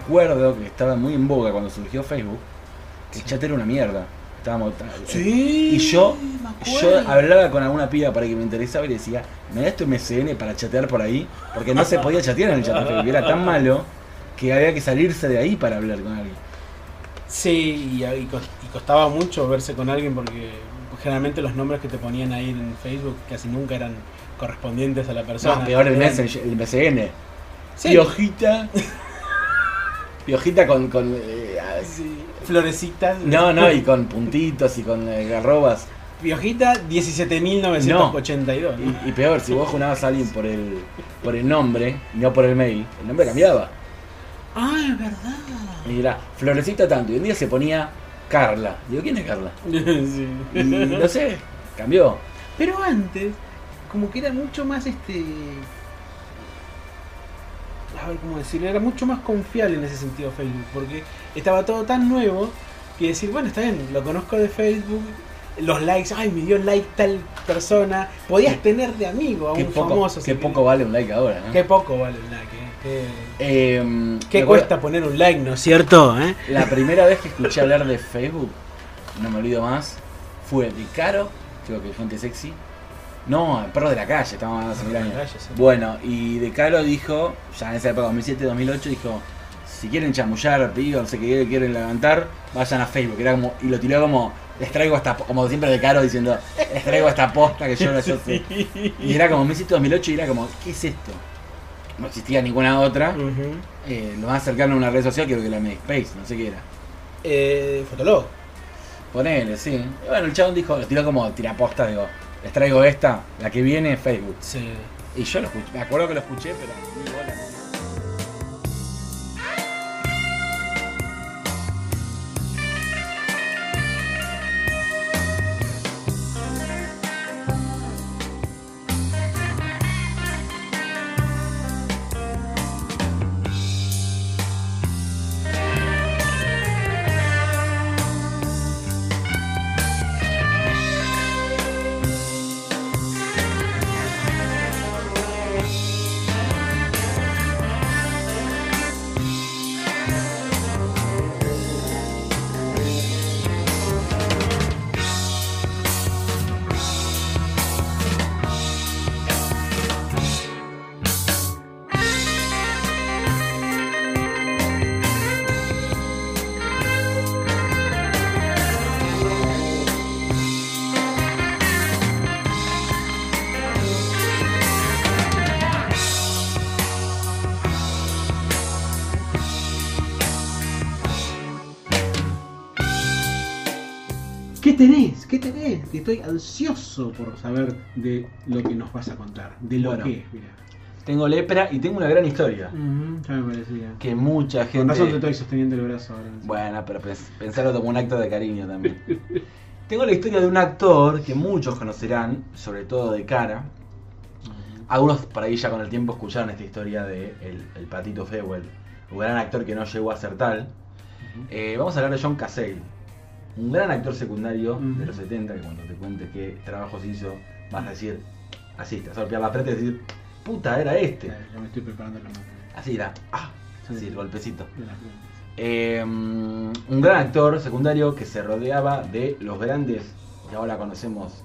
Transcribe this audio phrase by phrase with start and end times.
[0.00, 2.38] acuerdo que estaba muy en boga cuando surgió Facebook,
[3.12, 4.04] que el chat era una mierda.
[4.38, 4.72] Estábamos,
[5.06, 5.70] Sí.
[5.74, 6.16] Y yo,
[6.80, 9.22] yo hablaba con alguna piba para que me interesaba y le decía,
[9.54, 12.64] me da esto MSN para chatear por ahí, porque no se podía chatear en el
[12.64, 13.84] chat de Facebook, era tan malo
[14.38, 16.34] que había que salirse de ahí para hablar con alguien.
[17.28, 20.50] Sí, y, y cos- y costaba mucho verse con alguien porque
[21.02, 23.92] generalmente los nombres que te ponían ahí en Facebook casi nunca eran
[24.38, 25.56] correspondientes a la persona.
[25.56, 27.08] No, peor el, el MSN.
[27.76, 27.88] Sí.
[27.90, 28.68] Piojita.
[30.30, 30.88] Piojita con...
[30.88, 32.04] con eh, Sí,
[32.44, 33.18] Florecitas.
[33.20, 35.86] no, no, y con puntitos y con eh, arrobas.
[36.22, 38.74] Piojita 17.982.
[38.78, 40.78] Y, y peor, si vos junabas a alguien por el,
[41.24, 43.70] por el nombre y no por el mail, el nombre cambiaba.
[44.54, 45.36] Ah, es verdad.
[45.88, 47.12] Y era Florecita tanto.
[47.12, 47.88] Y un día se ponía
[48.28, 48.76] Carla.
[48.88, 49.50] Digo, ¿quién es Carla?
[49.68, 50.28] Sí.
[50.54, 51.38] Y no sé,
[51.76, 52.18] cambió.
[52.56, 53.32] Pero antes,
[53.90, 55.24] como que era mucho más este.
[58.02, 61.02] A ver cómo decirlo, era mucho más confiable en ese sentido Facebook, porque
[61.34, 62.50] estaba todo tan nuevo
[62.98, 65.02] que decir, bueno, está bien, lo conozco de Facebook,
[65.60, 69.66] los likes, ay, me dio like tal persona, podías Qué- tener de amigo a un
[69.66, 70.22] poco, famoso.
[70.22, 71.52] qué poco vale un like ahora, ¿no?
[71.52, 73.04] Qué poco vale un like, eh.
[73.38, 76.18] Qué, Em, qué me acuerdo- cuesta poner un like, ¿no es cierto?
[76.20, 76.34] eh?
[76.48, 78.48] La primera vez que escuché hablar de Facebook,
[79.20, 79.96] no me olvido más,
[80.48, 81.28] fue de Caro,
[81.66, 82.52] creo que gente sexy.
[83.30, 85.14] No, el perro de la calle, estábamos hace mil años.
[85.56, 89.22] Bueno, y de Caro dijo, ya en esa época, 2007-2008, dijo,
[89.64, 93.20] si quieren chamullar, pido, no sé qué quieren levantar, vayan a Facebook.
[93.20, 96.36] Era como, y lo tiró como, les traigo esta, po-", como siempre de Caro diciendo,
[96.74, 98.18] les traigo esta posta que yo no sé.
[98.98, 101.12] Y era como 2007-2008 y era como, ¿qué es esto?
[101.98, 103.10] No existía ninguna otra.
[103.10, 103.54] Ujú.
[103.86, 106.48] Eh, lo más cercano a una red social creo que era MySpace, no sé qué
[106.48, 106.58] era.
[107.22, 108.24] Eh, Fotolog.
[109.12, 109.74] Ponele, sí.
[110.04, 112.08] Y bueno, el chabón dijo, lo tiró como tiraposta, digo,
[112.42, 114.36] les traigo esta, la que viene es Facebook.
[114.40, 114.72] Sí.
[115.16, 116.72] Y yo lo escuché, me acuerdo que lo escuché, pero
[117.04, 117.49] ni bola.
[186.00, 189.56] Estoy ansioso por saber de lo que nos vas a contar.
[189.60, 190.04] De lo Bueno.
[190.04, 190.46] que es, mira.
[191.04, 192.70] Tengo lepra y tengo una gran historia.
[192.72, 193.92] ya me parecía.
[193.98, 195.16] Que mucha Con razón te gente...
[195.28, 196.28] estoy sosteniendo el brazo ahora.
[196.44, 198.98] Bueno, pero pens- pensarlo como un acto de cariño también.
[199.88, 203.64] Tengo la historia de un actor que muchos conocerán, sobre todo de cara.
[204.88, 208.54] Algunos por ahí ya con el tiempo escucharon esta historia de el, el Patito Feo,
[208.54, 208.62] el
[209.10, 210.68] un gran actor que no llegó a ser tal.
[211.48, 212.76] Eh, vamos a hablar de John Cassell,
[213.56, 217.34] un gran actor secundario de los 70, que cuando te cuente qué trabajos hizo,
[217.70, 218.20] vas a decir,
[218.78, 220.00] así, te vas a golpear la frente y decir,
[220.44, 221.28] puta, era este.
[221.28, 222.40] Ya, ya me estoy preparando la mano.
[222.74, 223.50] Así era, ah,
[223.86, 223.94] Sí.
[223.96, 224.66] así el golpecito.
[225.56, 230.14] Eh, un gran actor secundario que se rodeaba de los grandes,
[230.48, 231.42] que ahora conocemos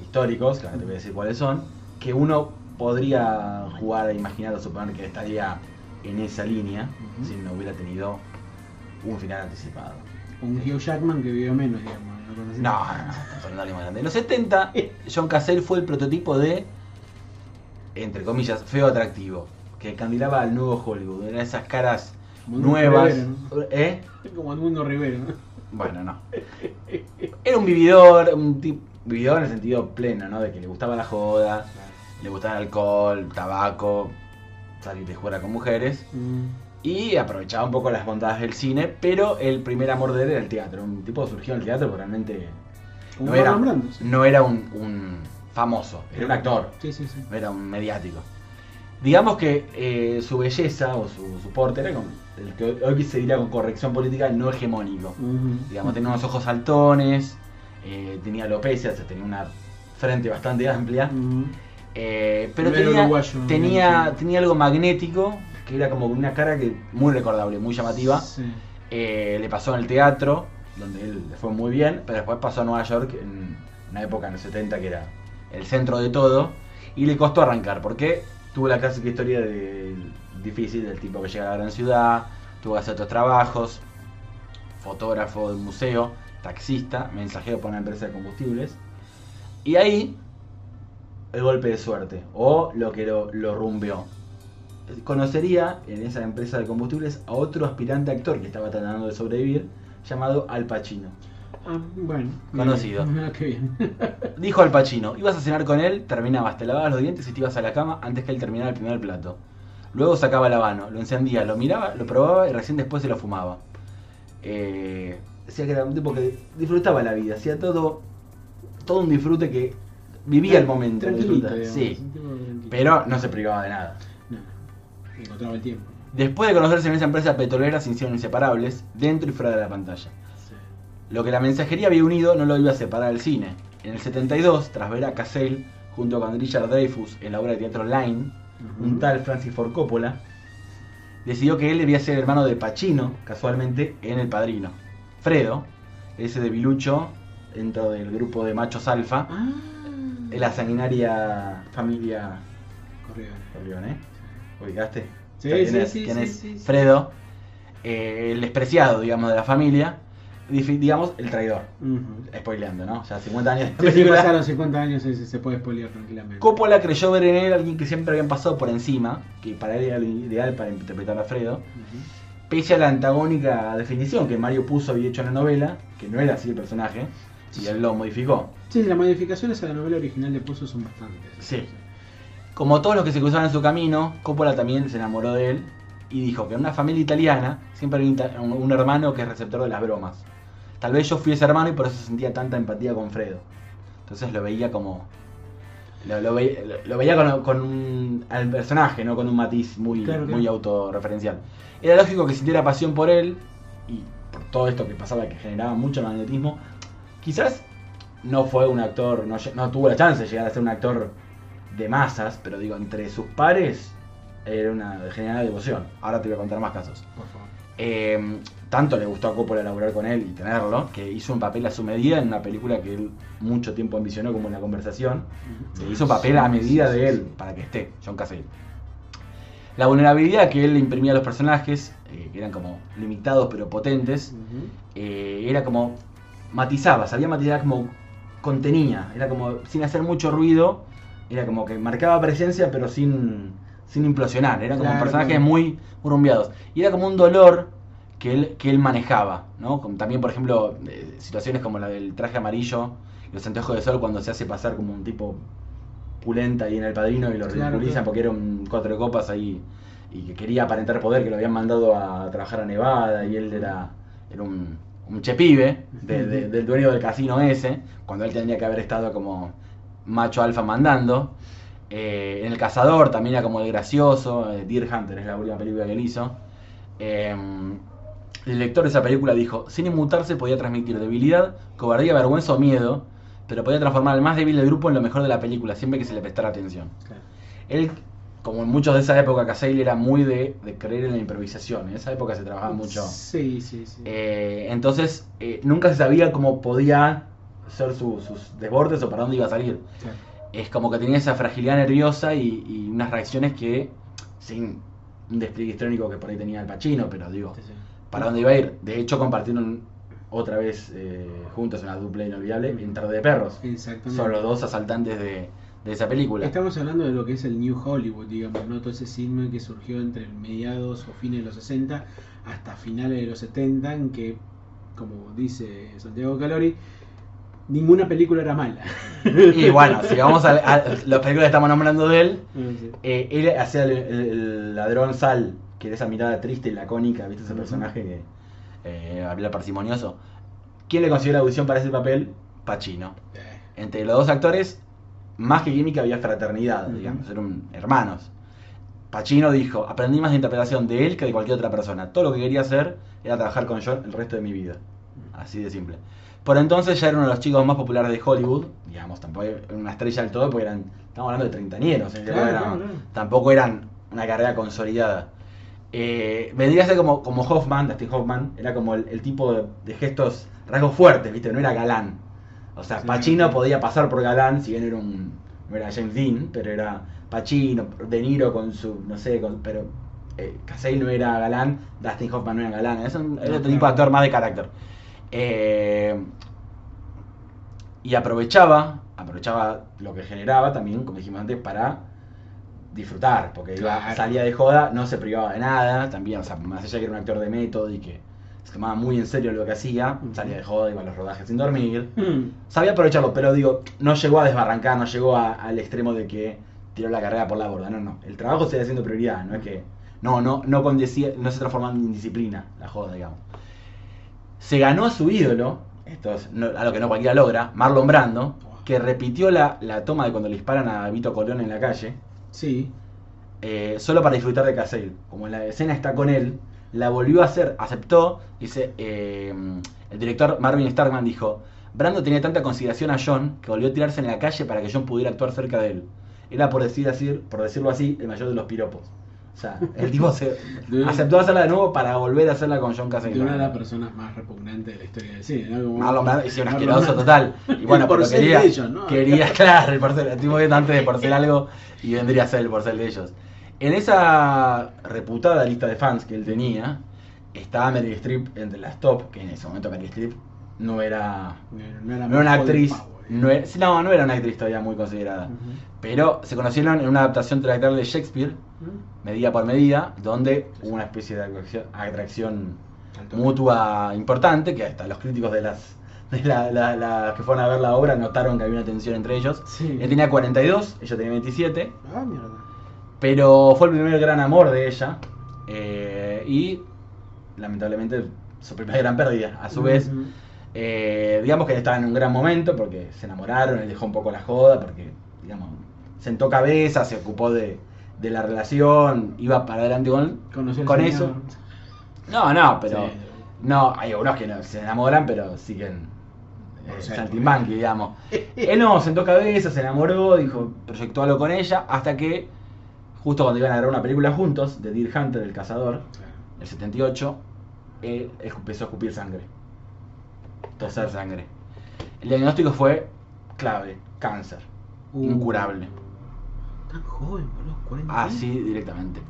[0.00, 1.64] históricos, que ahora te voy a decir cuáles son,
[1.98, 5.60] que uno podría jugar a imaginar o suponer que estaría
[6.04, 6.88] en esa línea
[7.18, 7.26] Ujú.
[7.26, 8.20] si no hubiera tenido
[9.04, 10.09] un final anticipado.
[10.42, 12.02] Un Hugh Jackman que vivió menos, digamos.
[12.58, 12.62] ¿no?
[12.62, 14.00] No, no, alguien más grande.
[14.00, 14.72] En los 70,
[15.12, 16.64] John Cassell fue el prototipo de,
[17.94, 19.46] entre comillas, feo atractivo,
[19.78, 21.24] que candilaba al nuevo Hollywood.
[21.28, 22.12] Eran esas caras
[22.46, 23.14] Edmundo nuevas.
[23.14, 23.62] Rivero, ¿no?
[23.70, 24.00] ¿Eh?
[24.34, 25.18] Como Edmundo Rivero.
[25.18, 25.34] ¿no?
[25.72, 26.18] Bueno, no.
[27.44, 30.40] Era un vividor, un tipo vividor en el sentido pleno, ¿no?
[30.40, 31.66] De que le gustaba la joda,
[32.22, 34.10] le gustaba el alcohol, tabaco,
[34.80, 36.04] salir de jugar con mujeres.
[36.12, 36.46] Mm.
[36.82, 40.40] Y aprovechaba un poco las bondades del cine, pero el primer amor de él era
[40.40, 40.82] el teatro.
[40.82, 42.48] Un tipo surgió en el teatro, pero realmente
[43.18, 44.04] no era, Marlon Brando, sí.
[44.04, 45.18] no era un, un
[45.52, 47.22] famoso, era un actor, Sí, sí, sí.
[47.30, 48.20] no era un mediático.
[49.02, 52.04] Digamos que eh, su belleza o su, su porte era con,
[52.38, 55.14] el que hoy se diría con corrección política no hegemónico.
[55.68, 57.36] Digamos, tenía unos ojos saltones,
[57.84, 59.46] eh, tenía alopecia, o sea, tenía una
[59.98, 61.10] frente bastante amplia.
[61.94, 65.38] Eh, pero No tenía, uruguayo, tenía, no, tenía algo magnético
[65.70, 68.22] que era como una cara que muy recordable, muy llamativa.
[68.90, 70.46] Eh, le pasó en el teatro,
[70.76, 73.56] donde él le fue muy bien, pero después pasó a Nueva York en
[73.90, 75.06] una época en los 70 que era
[75.52, 76.50] el centro de todo,
[76.96, 79.94] y le costó arrancar, porque tuvo la clásica historia de,
[80.42, 82.26] difícil del tipo que llega a la gran ciudad,
[82.62, 83.80] tuvo que hacer otros trabajos,
[84.80, 86.12] fotógrafo de museo,
[86.42, 88.76] taxista, mensajero para una empresa de combustibles,
[89.62, 90.16] y ahí
[91.32, 94.06] el golpe de suerte, o lo que lo, lo rumbeó.
[95.04, 99.66] Conocería en esa empresa de combustibles a otro aspirante actor que estaba tratando de sobrevivir,
[100.08, 101.08] llamado Al Pacino.
[101.66, 102.30] Ah, bueno.
[102.54, 103.04] Conocido.
[103.40, 103.76] Bien.
[104.38, 107.40] Dijo Al Pacino, ibas a cenar con él, terminabas, te lavabas los dientes y te
[107.40, 109.36] ibas a la cama antes que él terminara el primer plato.
[109.92, 113.16] Luego sacaba el habano, lo encendía, lo miraba, lo probaba y recién después se lo
[113.16, 113.58] fumaba.
[114.42, 118.00] Eh, decía que era un tipo que disfrutaba la vida, hacía todo,
[118.86, 119.74] todo un disfrute que
[120.26, 121.06] vivía el momento.
[121.06, 121.98] Tranquilito, digamos, sí,
[122.70, 123.98] pero no se privaba de nada.
[125.20, 125.84] No, encontraba el tiempo.
[126.12, 129.68] Después de conocerse en esa empresa petrolera se hicieron inseparables, dentro y fuera de la
[129.68, 130.10] pantalla.
[130.36, 130.54] Sí.
[131.10, 133.54] Lo que la mensajería había unido no lo iba a separar el cine.
[133.84, 135.64] En el 72, tras ver a Cassell
[135.94, 138.32] junto con Richard Dreyfuss en la obra de teatro Line,
[138.80, 140.20] un tal Francis Ford Coppola,
[141.24, 144.70] decidió que él debía ser hermano de Pacino, casualmente, en El Padrino.
[145.20, 145.64] Fredo,
[146.18, 147.08] ese de Bilucho,
[147.54, 149.48] dentro del grupo de machos alfa, Ah.
[150.32, 152.38] la sanguinaria familia
[153.06, 153.26] Corrió.
[153.52, 153.96] Corleone.
[154.60, 155.06] ¿Ubicaste?
[155.38, 155.90] Sí, ¿Quién sí, es?
[155.90, 156.64] sí, ¿Quién es?
[156.64, 157.12] Fredo,
[157.82, 159.96] eh, el despreciado, digamos, de la familia,
[160.48, 161.62] digamos, el traidor.
[161.80, 162.38] Ujú.
[162.38, 163.04] Spoileando, ¿no?
[163.04, 164.16] Ya 50 años de película.
[164.16, 166.38] pasaron 50 años, se puede spoilear tranquilamente.
[166.38, 169.84] Coppola creyó ver en él alguien que siempre habían pasado por encima, que para él
[169.84, 171.62] era el ideal para interpretar a Fredo,
[172.48, 176.20] pese a la antagónica definición que Mario puso había hecho en la novela, que no
[176.20, 177.06] era así el personaje,
[177.60, 178.50] y él lo modificó.
[178.68, 181.32] Sí, las modificaciones a la novela original de Puzo son bastantes.
[181.40, 181.68] Sí.
[182.60, 185.64] Como todos los que se cruzaban en su camino, Coppola también se enamoró de él
[186.10, 189.70] y dijo que en una familia italiana siempre hay un, hermano que es receptor de
[189.70, 190.22] las bromas.
[190.78, 193.38] Tal vez yo fui ese hermano y por eso sentía tanta empatía con Fredo.
[194.02, 195.06] Entonces lo veía como.
[196.06, 199.78] Lo, lo veía, lo- lo veía con, con un, al personaje, no con un matiz
[199.78, 201.38] muy, Claro, muy autorreferencial.
[201.80, 203.38] Era lógico que sintiera pasión por él
[203.88, 206.58] y por todo esto que pasaba, que generaba mucho magnetismo.
[207.22, 207.62] Quizás
[208.22, 211.08] no fue un actor, no tuvo la chance de llegar a ser un actor
[211.76, 213.92] de masas, pero digo, entre sus pares
[214.44, 215.84] era una de general devoción.
[216.00, 217.04] Ahora te voy a contar más casos.
[217.16, 217.48] Por favor.
[217.78, 218.38] Eh,
[218.68, 221.70] tanto le gustó a Coppola laburar con él y tenerlo, que hizo un papel a
[221.70, 225.24] su medida en una película que él mucho tiempo ambicionó como en la conversación.
[225.72, 228.44] Se hizo papel a medida de él para que esté, John Cassell.
[229.76, 233.70] La vulnerabilidad que él le imprimía a los personajes, eh, que eran como limitados pero
[233.70, 234.34] potentes,
[234.94, 235.96] eh, era como
[236.52, 237.88] matizaba, sabía matizar como
[238.42, 240.84] contenía, era como sin hacer mucho ruido,
[241.30, 243.52] era como que marcaba presencia pero sin,
[243.86, 245.44] sin implosionar, eran como Claro, personajes claro.
[245.44, 246.50] muy, rumbeados.
[246.74, 247.68] Y era como un dolor
[248.18, 249.80] que él, que él manejaba, ¿no?
[249.80, 252.92] Como también, por ejemplo, eh, situaciones como la del traje amarillo
[253.32, 255.36] los anteojos de sol cuando se hace pasar como un tipo
[256.24, 259.30] pulenta ahí en el padrino y lo Claro, ridiculizan porque era un cuatro de copas
[259.30, 259.62] ahí
[260.10, 263.52] y que quería aparentar poder, que lo habían mandado a trabajar a Nevada y él
[263.52, 263.90] era,
[264.30, 268.64] era un, un chepibe de- de- del dueño del casino ese, cuando él tendría que
[268.64, 269.52] haber estado como
[270.06, 271.32] macho alfa mandando.
[271.90, 275.58] Eh, en El Cazador también era como el gracioso, eh, Deer Hunter es la última
[275.58, 276.36] película que él hizo.
[277.00, 277.34] Eh,
[278.46, 283.04] el director de esa película dijo, sin inmutarse podía transmitir debilidad, cobardía, vergüenza o miedo,
[283.48, 285.98] pero podía transformar al más débil del grupo en lo mejor de la película, siempre
[285.98, 286.88] que se le prestara atención.
[287.06, 287.22] Claro.
[287.68, 287.90] Él,
[288.42, 291.88] como en muchos de esa época, Casale era muy de, de creer en la improvisación.
[291.88, 293.02] En esa época se trabajaba mucho.
[293.02, 294.02] Sí, sí, sí.
[294.04, 295.26] Eh, entonces,
[295.64, 297.26] nunca se sabía cómo podía
[297.70, 299.78] ser su- sus desbordes o para dónde iba a salir.
[300.52, 303.90] Es como que tenía esa fragilidad nerviosa y, y unas reacciones que,
[304.40, 304.78] sin
[305.30, 307.72] un despliegue histrónico que por ahí tenía el Pachino, pero digo, Sí, sí.
[308.10, 308.74] ¿para dónde iba a ir?
[308.82, 309.82] De hecho, compartieron
[310.30, 313.60] otra vez eh, juntos una dupla inolvidable en Tarde de Perros.
[313.62, 314.16] Exactamente.
[314.22, 315.48] Son los dos asaltantes de,
[315.84, 316.46] de esa película.
[316.46, 318.80] Estamos hablando de lo que es el New Hollywood, digamos, ¿no?
[318.80, 322.06] Todo ese cine que surgió entre mediados o fines de los 60
[322.44, 324.36] hasta finales de los 70, en que,
[324.96, 326.74] como dice Santiago Calori,
[327.70, 328.82] ninguna película era mala.
[329.24, 332.90] Y bueno, si vamos a, a las películas que estamos nombrando de él, Sí.
[333.02, 337.26] eh, él hacía el, el- el ladrón Sal, que era esa mirada triste y lacónica,
[337.28, 337.44] ¿viste?
[337.44, 338.20] Ese personaje que
[338.84, 340.16] eh, habla parsimonioso.
[340.88, 342.32] ¿Quién le consiguió la audición para ese papel?
[342.64, 343.14] Pacino.
[343.76, 344.80] Entre los dos actores,
[345.36, 346.96] más que química, había fraternidad, Ujú.
[346.98, 348.30] digamos, eran hermanos.
[349.10, 352.12] Pacino dijo, aprendí más de interpretación de él que de cualquier otra persona.
[352.12, 354.74] Todo lo que quería hacer era trabajar con John el resto de mi vida.
[355.32, 355.96] Así de simple.
[356.44, 359.60] Por entonces ya era uno de los chicos más populares de Hollywood, digamos, tampoco era
[359.74, 362.22] una estrella del todo, porque eran, estamos hablando de treintañeros, ¿eh?
[362.24, 362.92] Claro, Eran- claro, claro.
[363.12, 365.28] tampoco eran una carrera consolidada.
[365.92, 369.52] Eh, vendría a ser como, como Hoffman, Dustin Hoffman, era como el, tipo
[369.84, 371.52] de, gestos, rasgos fuertes, ¿viste?
[371.52, 372.18] No era galán.
[372.76, 375.32] O sea, Pacino podía pasar por galán, si bien era un.
[375.68, 379.02] No era James Dean, pero era Pacino, De Niro con su.
[379.06, 379.84] No sé, con, pero
[380.38, 380.58] eh,
[380.96, 383.04] no era galán, Dustin Hoffman no era galán.
[383.04, 384.70] Es un, era otro tipo de actor más de carácter.
[385.32, 386.18] Eh,
[388.02, 392.00] y aprovechaba, aprovechaba lo que generaba también, como dijimos antes, para
[392.94, 396.84] disfrutar, porque iba, salía de joda, no se privaba de nada, también, o sea, más
[396.84, 398.20] allá que era un actor de método y que
[398.64, 401.46] se tomaba muy en serio lo que hacía, salía de joda, iba a los rodajes
[401.46, 402.68] sin dormir, mm.
[402.68, 406.58] sabía aprovecharlo, pero digo, no llegó a desbarrancar, no llegó al extremo de que
[406.94, 409.62] tiró la carrera por la borda, no, no, el trabajo sigue siendo prioridad, no es
[409.62, 409.84] que,
[410.22, 413.38] no, no, no, no se transformaba en disciplina la joda, digamos.
[414.60, 419.00] Se ganó a su ídolo, esto es algo que no cualquiera logra, Marlon Brando, que
[419.00, 422.14] repitió la, la toma de cuando le disparan a Vito Colón en la calle,
[422.50, 422.90] Sí.
[423.62, 425.12] Eh, solo para disfrutar de Casey.
[425.28, 426.58] Como la escena está con él,
[426.92, 428.40] la volvió a hacer, aceptó.
[428.58, 429.54] Dice, eh,
[430.10, 431.62] el director Marvin Starkman dijo,
[431.92, 434.90] Brando tenía tanta consideración a John que volvió a tirarse en la calle para que
[434.92, 436.04] John pudiera actuar cerca de él.
[436.50, 439.02] Era, por, decir así, por decirlo así, el mayor de los piropos.
[439.54, 440.56] O sea, el tipo se
[441.06, 443.40] aceptó hacerla de nuevo para volver a hacerla con John Cassell.
[443.40, 445.92] Una de las personas más repugnantes de la historia del cine, ¿no?
[445.98, 447.54] Marlon Brando, y un asqueroso total.
[447.68, 449.06] Y bueno, pero quería, ellos, ¿no?
[449.06, 451.68] quería, claro, el porcel, que antes de por ser algo
[452.02, 453.32] y vendría a ser el porcel de ellos.
[453.80, 457.00] En esa reputada lista de fans que él tenía,
[457.54, 460.32] estaba Meryl Streep entre las top, que en ese momento Meryl Streep
[460.78, 461.56] no era,
[462.02, 462.94] no era, una actriz.
[463.28, 465.48] No, no, no era una actriz todavía muy considerada.
[466.00, 468.54] Pero se conocieron en una adaptación teatral de Shakespeare,
[469.24, 472.76] medida por medida, donde hubo una especie de atracción,
[473.32, 475.96] mutua importante, que hasta los críticos de las
[476.30, 479.62] de la, que fueron a ver la obra notaron que había una tensión entre ellos.
[479.80, 481.92] Él tenía 42, ella tenía 27.
[482.14, 482.48] Ah, mierda.
[483.18, 485.18] Pero fue el primer gran amor de ella.
[485.66, 486.80] Eh, y
[487.56, 488.26] lamentablemente
[488.60, 489.58] su primera gran pérdida.
[489.60, 490.10] A su vez,
[490.74, 494.30] eh, digamos que estaba en un gran momento porque se enamoraron, él dejó un poco
[494.30, 495.10] la joda, porque,
[495.42, 495.68] digamos,
[496.20, 497.78] sentó cabeza, se ocupó de,
[498.28, 500.40] la relación, iba para adelante con,
[500.84, 501.36] con eso.
[502.30, 503.08] No, no, pero.
[503.62, 506.08] No, hay algunos que no se enamoran, pero siguen
[506.86, 508.16] eh, saltimbanqui, digamos.
[508.56, 512.48] Él no, sentó cabeza, se enamoró, dijo, proyectó algo con ella, hasta que,
[513.22, 516.02] justo cuando iban a grabar una película juntos, de Deer Hunter, el cazador,
[516.60, 517.36] el 78,
[518.02, 519.44] él empezó a escupir sangre
[520.80, 521.46] toser sangre.
[522.22, 523.06] El diagnóstico fue
[523.56, 524.58] clave, cáncer,
[525.12, 525.22] uh.
[525.22, 525.88] incurable.
[526.90, 529.20] Tan joven, los 40 Ah, sí, directamente.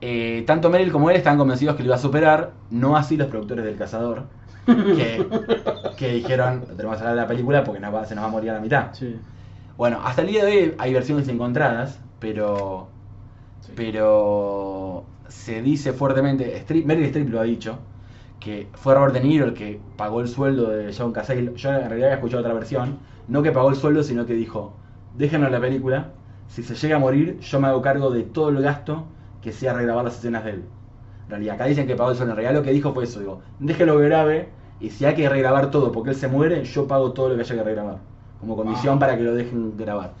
[0.00, 3.28] Eh, tanto Meryl como él estaban convencidos que lo iba a superar, no así los
[3.28, 4.24] productores del Cazador,
[4.66, 5.26] que,
[5.96, 8.54] que dijeron, tenemos que hablar de la película porque se nos va a morir a
[8.54, 8.90] la mitad.
[9.76, 12.88] Bueno, hasta el día de hoy hay versiones encontradas, pero,
[13.76, 17.78] pero se dice fuertemente, Meryl Streep lo ha dicho,
[18.40, 21.54] que fue Robert De Niro el que pagó el sueldo de John Cassell.
[21.54, 22.98] Yo en realidad había escuchado otra versión.
[23.28, 24.74] No que pagó el sueldo, sino que dijo,
[25.16, 26.08] déjenlo en la película.
[26.48, 29.06] Si se llega a morir, yo me hago cargo de todo el gasto
[29.40, 30.64] que sea regrabar las escenas de él.
[31.24, 32.32] En realidad, acá dicen que pagó sueldo.
[32.32, 33.20] En realidad lo que dijo fue eso.
[33.20, 34.48] Digo, déjenlo que grabe
[34.80, 37.42] y si hay que regrabar todo porque él se muere, yo pago todo lo que
[37.42, 37.98] haya que regrabar.
[38.40, 40.12] Como condición para que lo dejen grabar.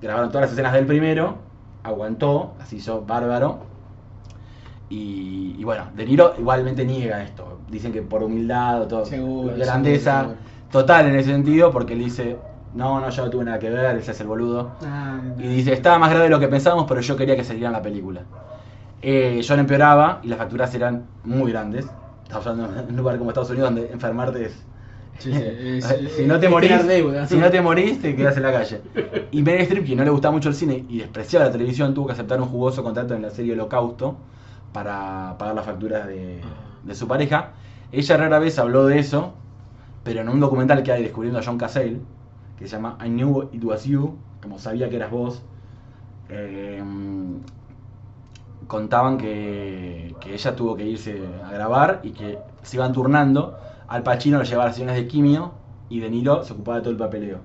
[0.00, 1.36] Grabaron todas las escenas del primero,
[1.82, 3.70] aguantó, así hizo bárbaro
[4.90, 7.60] y, bueno, De Niro igualmente niega esto.
[7.70, 9.04] Dicen que por humildad o todo,
[9.56, 10.34] grandeza
[10.72, 12.36] total en ese sentido, porque él dice,
[12.74, 14.72] no, no, yo no tuve nada que ver, ese es el boludo.
[14.84, 17.68] Ah, y dice, estaba más grave de lo que pensábamos, pero yo quería que saliera
[17.68, 18.22] en la película.
[19.02, 21.86] Eh, yo empeoraba y las facturas eran muy grandes.
[22.22, 24.64] Estamos hablando en un lugar como Estados Unidos donde enfermarte es...
[25.20, 26.72] si, no te morís,
[27.28, 28.80] si no te morís, te quedas en la calle.
[29.30, 32.06] Y Meryl Streep, que no le gustaba mucho el cine y despreciaba la televisión, tuvo
[32.06, 34.16] que aceptar un jugoso contrato en la serie Holocausto
[34.72, 36.40] para pagar las facturas de,
[36.94, 37.50] su pareja.
[37.92, 39.34] Ella rara vez habló de eso,
[40.04, 41.98] pero en un documental que hay descubriendo a John Cassell,
[42.60, 45.42] que se llama I Knew It Was You, como sabía que eras vos,
[46.28, 46.82] eh,
[48.66, 53.58] contaban que, ella tuvo que irse a grabar y que se iban turnando.
[53.88, 55.52] Al Pacino le llevaba las sesiones de quimio
[55.88, 57.38] y De Niro se ocupaba de todo el papeleo.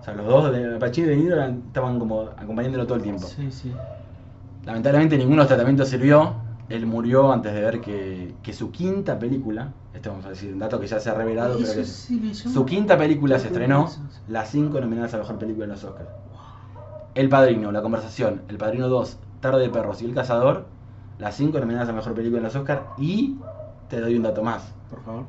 [0.00, 3.26] O sea, los dos, Al Pacino y De Niro, estaban como acompañándolo todo el tiempo.
[4.66, 6.34] Lamentablemente ninguno de los tratamientos sirvió
[6.70, 10.78] él murió antes de ver que, su quinta película, esto vamos a decir un dato
[10.78, 13.90] que ya se ha revelado, pero que su quinta película se estrenó,
[14.28, 16.08] las cinco nominadas a mejor película en los Oscars.
[17.16, 20.66] El Padrino, La Conversación, El Padrino 2, Tarde de Perros y El Cazador,
[21.18, 23.36] las cinco nominadas a mejor película en los Oscars y
[23.88, 24.72] te doy un dato más.
[24.88, 25.24] Por favor.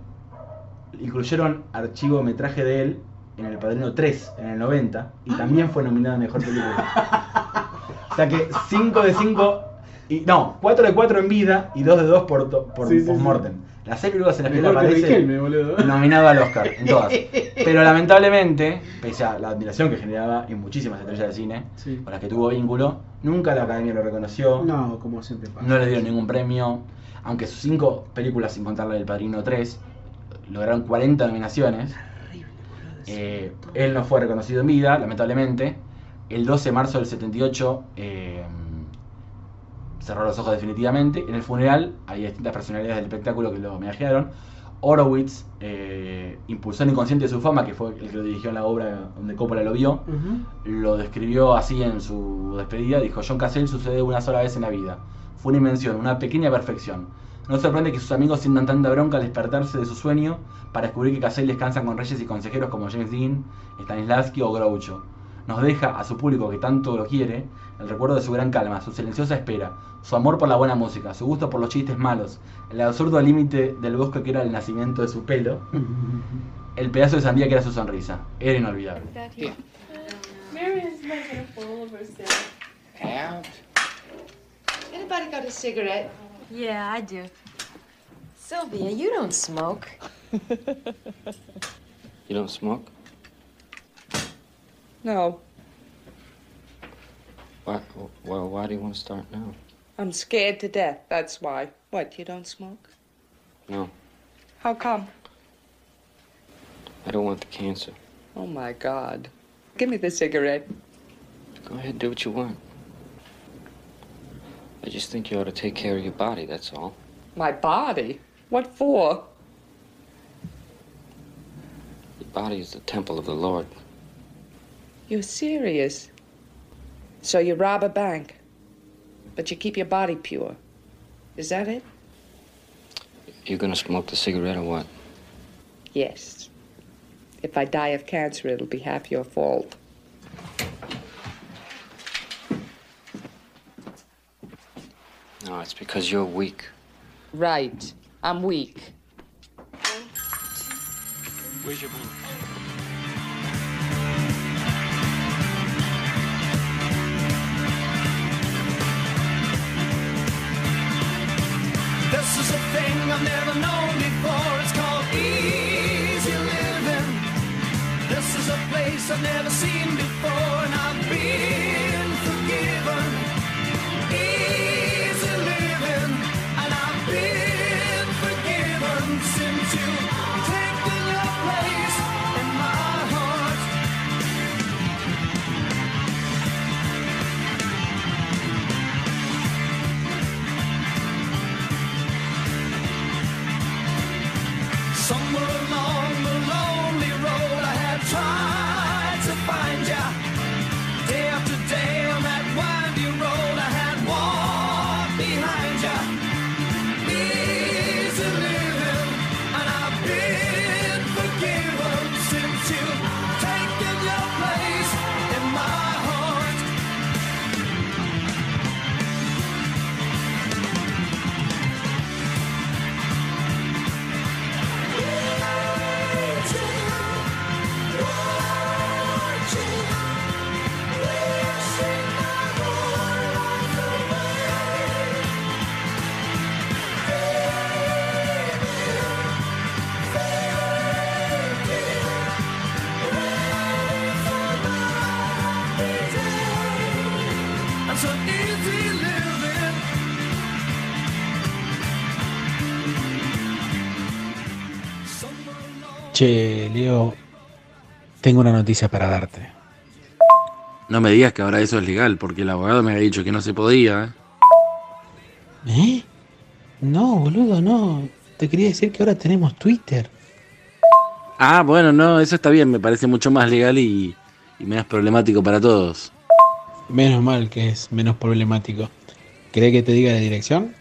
[0.99, 2.99] Incluyeron archivo metraje de él
[3.37, 7.87] en El Padrino 3 en el 90 y también fue nominada a mejor película.
[8.11, 9.70] o sea que 5 de 5
[10.11, 13.05] Y, no, 4 de 4 en vida y 2 de 2 por, por Sí, sí,
[13.05, 13.53] postmortem.
[13.85, 15.37] Las 6 películas en las que él aparece Riquelme,
[15.85, 17.13] nominado al Oscar, en todas.
[17.55, 21.63] Pero lamentablemente, pese a la admiración que generaba en muchísimas estrellas de cine,
[22.03, 25.79] con las que tuvo vínculo, nunca la academia lo reconoció, no, No, como siempre pasa.
[25.79, 26.81] le dieron ningún premio,
[27.23, 29.79] aunque sus 5 películas, sin contarla del Padrino 3,
[30.51, 31.95] lograron 40 nominaciones.
[33.07, 35.77] Eh, él no fue reconocido en vida, lamentablemente.
[36.29, 38.43] El 12 de marzo del 78 eh,
[40.01, 41.23] cerró los ojos definitivamente.
[41.27, 44.29] En el funeral hay distintas personalidades del espectáculo que lo homenajearon.
[44.83, 48.65] Horowitz, eh, impulsor inconsciente de su fama, que fue el que lo dirigió en la
[48.65, 50.01] obra donde Coppola lo vio,
[50.65, 52.99] lo describió así en su despedida.
[52.99, 54.97] Dijo, John Cassell sucede una sola vez en la vida.
[55.37, 57.07] Fue una invención, una pequeña perfección.
[57.47, 60.37] No sorprende que sus amigos sientan tanta bronca al despertarse de su sueño
[60.71, 63.43] para descubrir que Cassell descansa con reyes y consejeros como James Dean,
[63.81, 65.03] Stanislavski o Groucho.
[65.47, 67.45] Nos deja a su público que tanto lo quiere
[67.81, 71.13] el recuerdo de su gran calma, su silenciosa espera, su amor por la buena música,
[71.13, 72.39] su gusto por los chistes malos,
[72.71, 75.61] el absurdo límite del bosque que era el nacimiento de su pelo,
[76.75, 78.19] el pedazo de sandía que era su sonrisa.
[78.39, 79.03] Era inolvidable.
[79.13, 79.53] That here.
[80.53, 82.53] Mary is making a fool of herself.
[83.01, 83.47] Out.
[84.93, 86.09] Anybody got a cigarette?
[86.49, 87.23] Yeah, I do.
[88.37, 89.87] Sylvia, you don't smoke.
[92.31, 92.89] You don't smoke?
[95.03, 95.41] No,
[97.65, 97.79] Why,
[98.23, 99.53] well, why do you want to start now?
[99.97, 100.99] I'm scared to death.
[101.09, 101.69] That's why.
[101.91, 102.89] What, you don't smoke?
[103.69, 103.89] No,
[104.59, 105.07] How come?
[107.05, 107.91] I don't want the cancer.
[108.35, 109.29] Oh my God.
[109.77, 110.67] Give me the cigarette.
[111.65, 112.57] Go ahead, do what you want.
[114.83, 116.95] I just think you ought to take care of your body, that's all.
[117.35, 118.19] My body?
[118.49, 119.23] What for?
[122.19, 123.67] Your body is the temple of the Lord.
[125.07, 126.09] You're serious.
[127.21, 128.35] So you rob a bank,
[129.35, 130.55] but you keep your body pure.
[131.37, 131.83] Is that it?
[133.45, 134.87] You're gonna smoke the cigarette or what?
[135.93, 136.49] Yes.
[137.43, 139.75] If I die of cancer, it'll be half your fault.
[145.45, 146.65] No, it's because you're weak.
[147.33, 147.93] Right.
[148.23, 148.93] I'm weak.
[151.63, 152.50] Where's your bone?
[169.11, 170.00] I've never seen
[256.21, 257.15] Che, Leo,
[258.21, 259.49] tengo una noticia para darte.
[260.87, 263.31] No me digas que ahora eso es legal, porque el abogado me había dicho que
[263.31, 264.13] no se podía.
[265.65, 266.03] ¿Eh?
[266.79, 268.07] No, boludo, no.
[268.37, 270.11] Te quería decir que ahora tenemos Twitter.
[271.39, 274.15] Ah, bueno, no, eso está bien, me parece mucho más legal y,
[274.59, 276.11] y menos problemático para todos.
[276.87, 278.91] Menos mal que es menos problemático.
[279.51, 280.75] ¿Cree que te diga la dirección?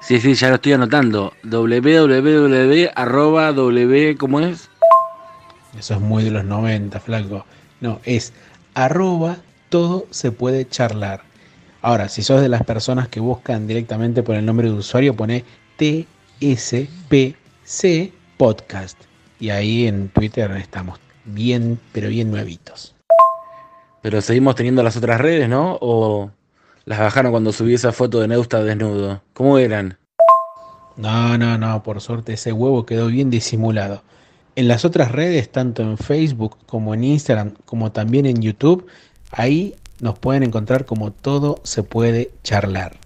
[0.00, 1.34] Sí, sí, ya lo estoy anotando.
[1.42, 4.70] www arroba w, ¿cómo es?
[5.78, 7.46] Eso es muy de los 90, flaco.
[7.80, 8.32] No, es
[8.74, 9.36] arroba
[9.68, 11.22] todo se puede charlar.
[11.82, 15.44] Ahora, si sos de las personas que buscan directamente por el nombre de usuario, pone
[15.76, 17.32] TSPC
[18.36, 18.98] Podcast.
[19.38, 22.96] Y ahí en Twitter estamos bien, pero bien nuevitos.
[24.02, 25.78] Pero seguimos teniendo las otras redes, ¿no?
[25.80, 26.30] O
[26.84, 29.22] Las bajaron cuando subí esa foto de Neusta desnudo.
[29.34, 29.98] ¿Cómo eran?
[30.96, 34.02] No, no, no, por suerte ese huevo quedó bien disimulado.
[34.58, 38.88] En las otras redes, tanto en Facebook como en Instagram, como también en YouTube,
[39.30, 42.96] ahí nos pueden encontrar como todo se puede charlar.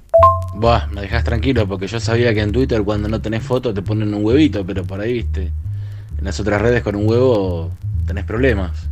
[0.55, 3.83] Buah, me dejas tranquilo porque yo sabía que en Twitter cuando no tenés foto te
[3.83, 5.53] ponen un huevito, pero por ahí, viste,
[6.17, 7.71] en las otras redes con un huevo
[8.07, 8.89] tenés problemas.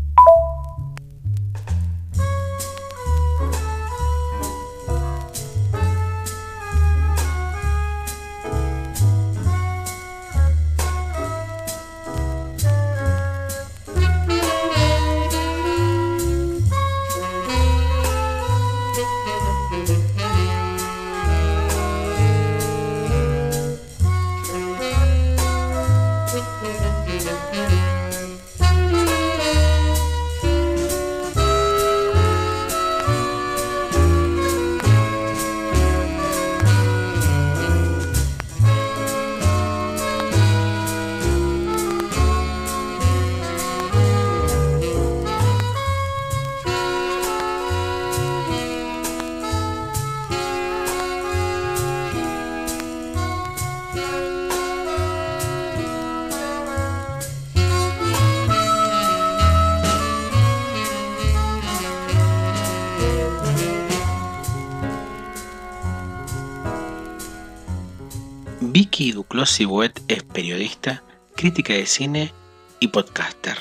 [69.61, 71.03] Sibuet es periodista,
[71.37, 72.33] crítica de cine
[72.79, 73.59] y podcaster.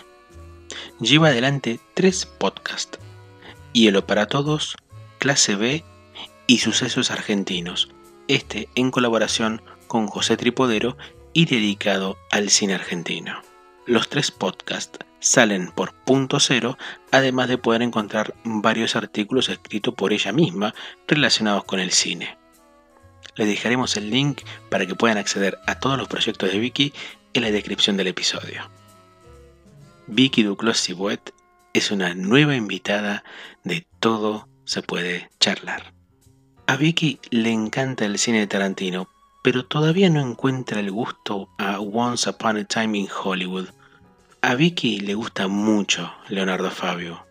[1.01, 2.99] Lleva adelante tres podcasts:
[3.73, 4.77] Hielo para Todos,
[5.17, 5.83] Clase B
[6.47, 7.89] y Sucesos Argentinos.
[8.29, 10.95] Este en colaboración con José Tripodero
[11.33, 13.41] y dedicado al cine argentino.
[13.85, 16.77] Los tres podcasts salen por punto cero,
[17.11, 20.73] además de poder encontrar varios artículos escritos por ella misma
[21.09, 22.37] relacionados con el cine.
[23.35, 26.93] Les dejaremos el link para que puedan acceder a todos los proyectos de Vicky
[27.33, 28.69] en la descripción del episodio.
[30.07, 31.33] Vicky Duclos Sibuet
[31.73, 33.23] es una nueva invitada
[33.63, 35.93] de Todo se puede charlar.
[36.67, 39.09] A Vicky le encanta el cine de Tarantino,
[39.43, 43.69] pero todavía no encuentra el gusto a Once Upon a Time in Hollywood.
[44.41, 47.25] A Vicky le gusta mucho Leonardo Fabio,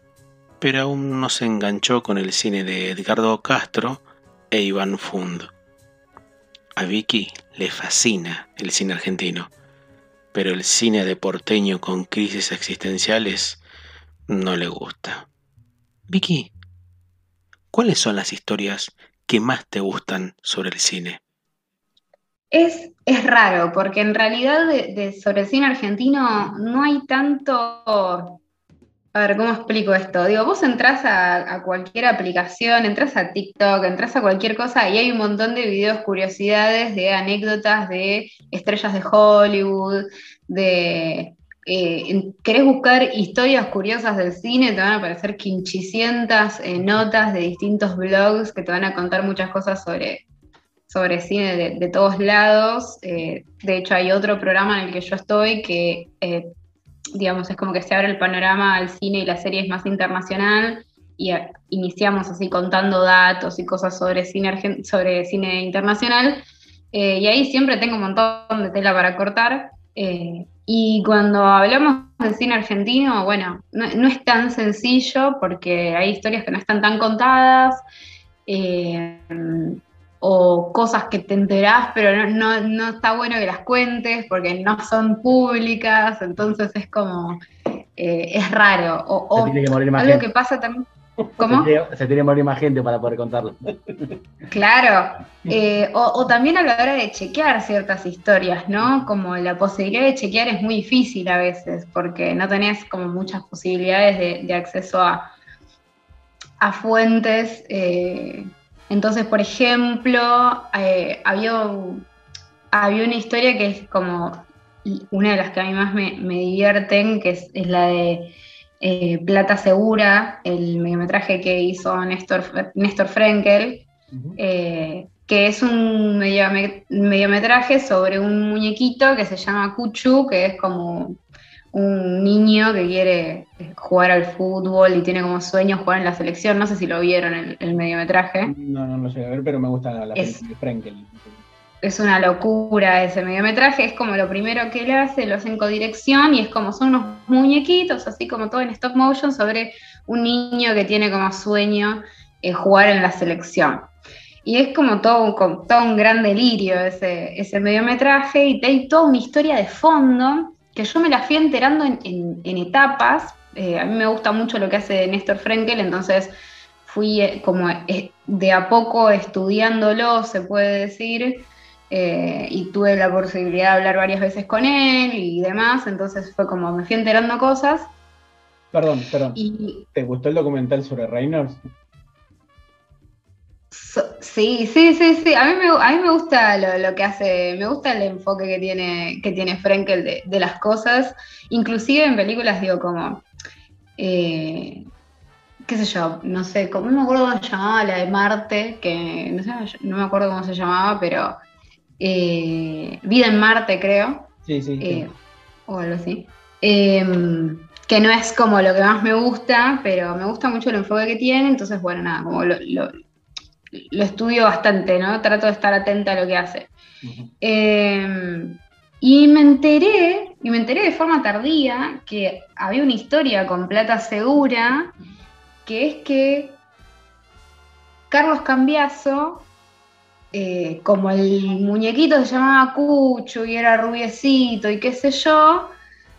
[0.58, 4.02] pero aún no se enganchó con el cine de Edgardo Castro
[4.50, 5.48] e Iván Fund.
[6.78, 9.50] A Vicky le fascina el cine argentino,
[10.30, 13.60] pero el cine de porteño con crisis existenciales
[14.28, 15.28] no le gusta.
[16.06, 16.52] Vicky,
[17.72, 18.94] ¿cuáles son las historias
[19.26, 21.20] que más te gustan sobre el cine?
[22.48, 28.40] Es, es raro, porque en realidad de, sobre el cine argentino no hay tanto
[29.14, 30.26] a ver, ¿cómo explico esto?
[30.26, 34.98] Digo, vos entras a, a, cualquier aplicación, entras a TikTok, entras a cualquier cosa y
[34.98, 40.04] hay un montón de videos, curiosidades, de anécdotas de estrellas de Hollywood,
[40.46, 41.34] de...
[41.70, 47.40] Eh, querés buscar historias curiosas del cine, te van a aparecer quinchicientas eh, notas de
[47.40, 50.26] distintos blogs que te van a contar muchas cosas sobre,
[50.86, 52.98] sobre cine de, de todos lados.
[53.02, 56.08] Eh, de hecho, hay otro programa en el que yo estoy que
[57.14, 59.86] digamos, es como que se abre el panorama al cine y la serie es más
[59.86, 60.84] internacional
[61.16, 66.42] y a, iniciamos así contando datos y cosas sobre cine, sobre cine internacional.
[66.92, 69.72] Eh, y ahí siempre tengo un montón de tela para cortar.
[69.94, 76.10] Eh, y cuando hablamos de cine argentino, bueno, no, no, es tan sencillo porque hay
[76.10, 77.74] historias que no están tan contadas.
[78.46, 79.18] Eh,
[80.20, 84.62] o cosas que te enterás, pero no, no, no, está bueno que las cuentes porque
[84.62, 89.04] no son públicas, entonces es como, eh, es raro.
[89.06, 90.18] O, o que algo gente.
[90.18, 90.86] que pasa también...
[91.36, 91.64] ¿Cómo?
[91.64, 93.56] Se tiene, se tiene que morir más gente para poder contarlo.
[94.50, 99.04] Claro, eh, o, o, también a la hora de chequear ciertas historias, ¿no?
[99.04, 103.42] Como la posibilidad de chequear es muy difícil a veces, porque no tenés como muchas
[103.42, 105.32] posibilidades de, de acceso a,
[106.60, 108.44] a fuentes eh,
[108.90, 111.64] entonces, por ejemplo, eh, había,
[112.70, 114.44] había una historia que es como
[115.10, 118.34] una de las que a mí más me, me divierten, que es, es la de
[118.80, 124.34] eh, Plata Segura, el mediometraje que hizo Néstor, Néstor Frenkel, uh -huh.
[124.38, 131.16] eh, que es un mediometraje sobre un muñequito que se llama Cuchu, que es como
[131.72, 136.58] un niño que quiere jugar al fútbol y tiene como sueño jugar en la selección.
[136.58, 138.54] No sé si lo vieron el, el mediometraje.
[138.56, 141.06] No, no lo llegué a ver, pero me gusta la es, película de Frenkel.
[141.80, 145.58] Es una locura ese mediometraje, es como lo primero que él hace, lo hace en
[145.58, 149.74] codirección y es como son unos muñequitos, así como todo en stop motion, sobre
[150.06, 152.02] un niño que tiene como sueño
[152.42, 153.80] eh, jugar en la selección.
[154.44, 158.88] Y es como todo, un- como todo un gran delirio ese, ese mediometraje y hay
[158.88, 163.34] toda una historia de fondo que yo me la fui enterando en, en- en etapas.
[163.56, 166.30] Eh, a mí me gusta mucho lo que hace Néstor Frenkel, entonces
[166.86, 171.44] fui eh, como eh, de a poco estudiándolo, se puede decir,
[171.90, 176.46] eh, y tuve la posibilidad de hablar varias veces con él y demás, entonces fue
[176.46, 177.80] como me fui enterando cosas
[178.70, 179.32] Perdón, perdón.
[179.34, 181.54] y ¿Te gustó el documental sobre Reynolds?
[184.38, 185.34] Sí, sí, sí, sí.
[185.34, 188.46] A mí me, a mí me gusta lo, lo que hace, me gusta el enfoque
[188.46, 191.12] que tiene, que tiene Frenkel de, de las cosas,
[191.48, 193.24] inclusive en películas, digo, como,
[193.96, 194.84] eh,
[195.66, 198.78] qué sé yo, no sé, como, no me acuerdo cómo se llamaba la de Marte,
[198.80, 201.36] que no, sé, no me acuerdo cómo se llamaba, pero
[201.98, 204.76] eh, Vida en Marte, creo Sí, sí.
[204.76, 204.84] sí.
[204.84, 205.08] eh,
[205.66, 206.28] o algo así.
[206.62, 210.76] Em, que no es como lo que más me gusta, pero me gusta mucho el
[210.76, 212.92] enfoque que tiene, entonces, bueno, nada, como lo, lo-
[213.70, 215.20] lo estudio bastante, ¿no?
[215.20, 216.68] Trato de estar atenta a lo que hace.
[217.40, 218.58] Em,
[219.00, 223.98] y me enteré, y me enteré de forma tardía, que había una historia con plata
[223.98, 224.92] segura,
[225.64, 226.50] que es que
[228.08, 229.42] Carlos Cambiaso,
[230.32, 235.70] eh, como el muñequito se llamaba Cucho y era rubiecito y qué sé yo,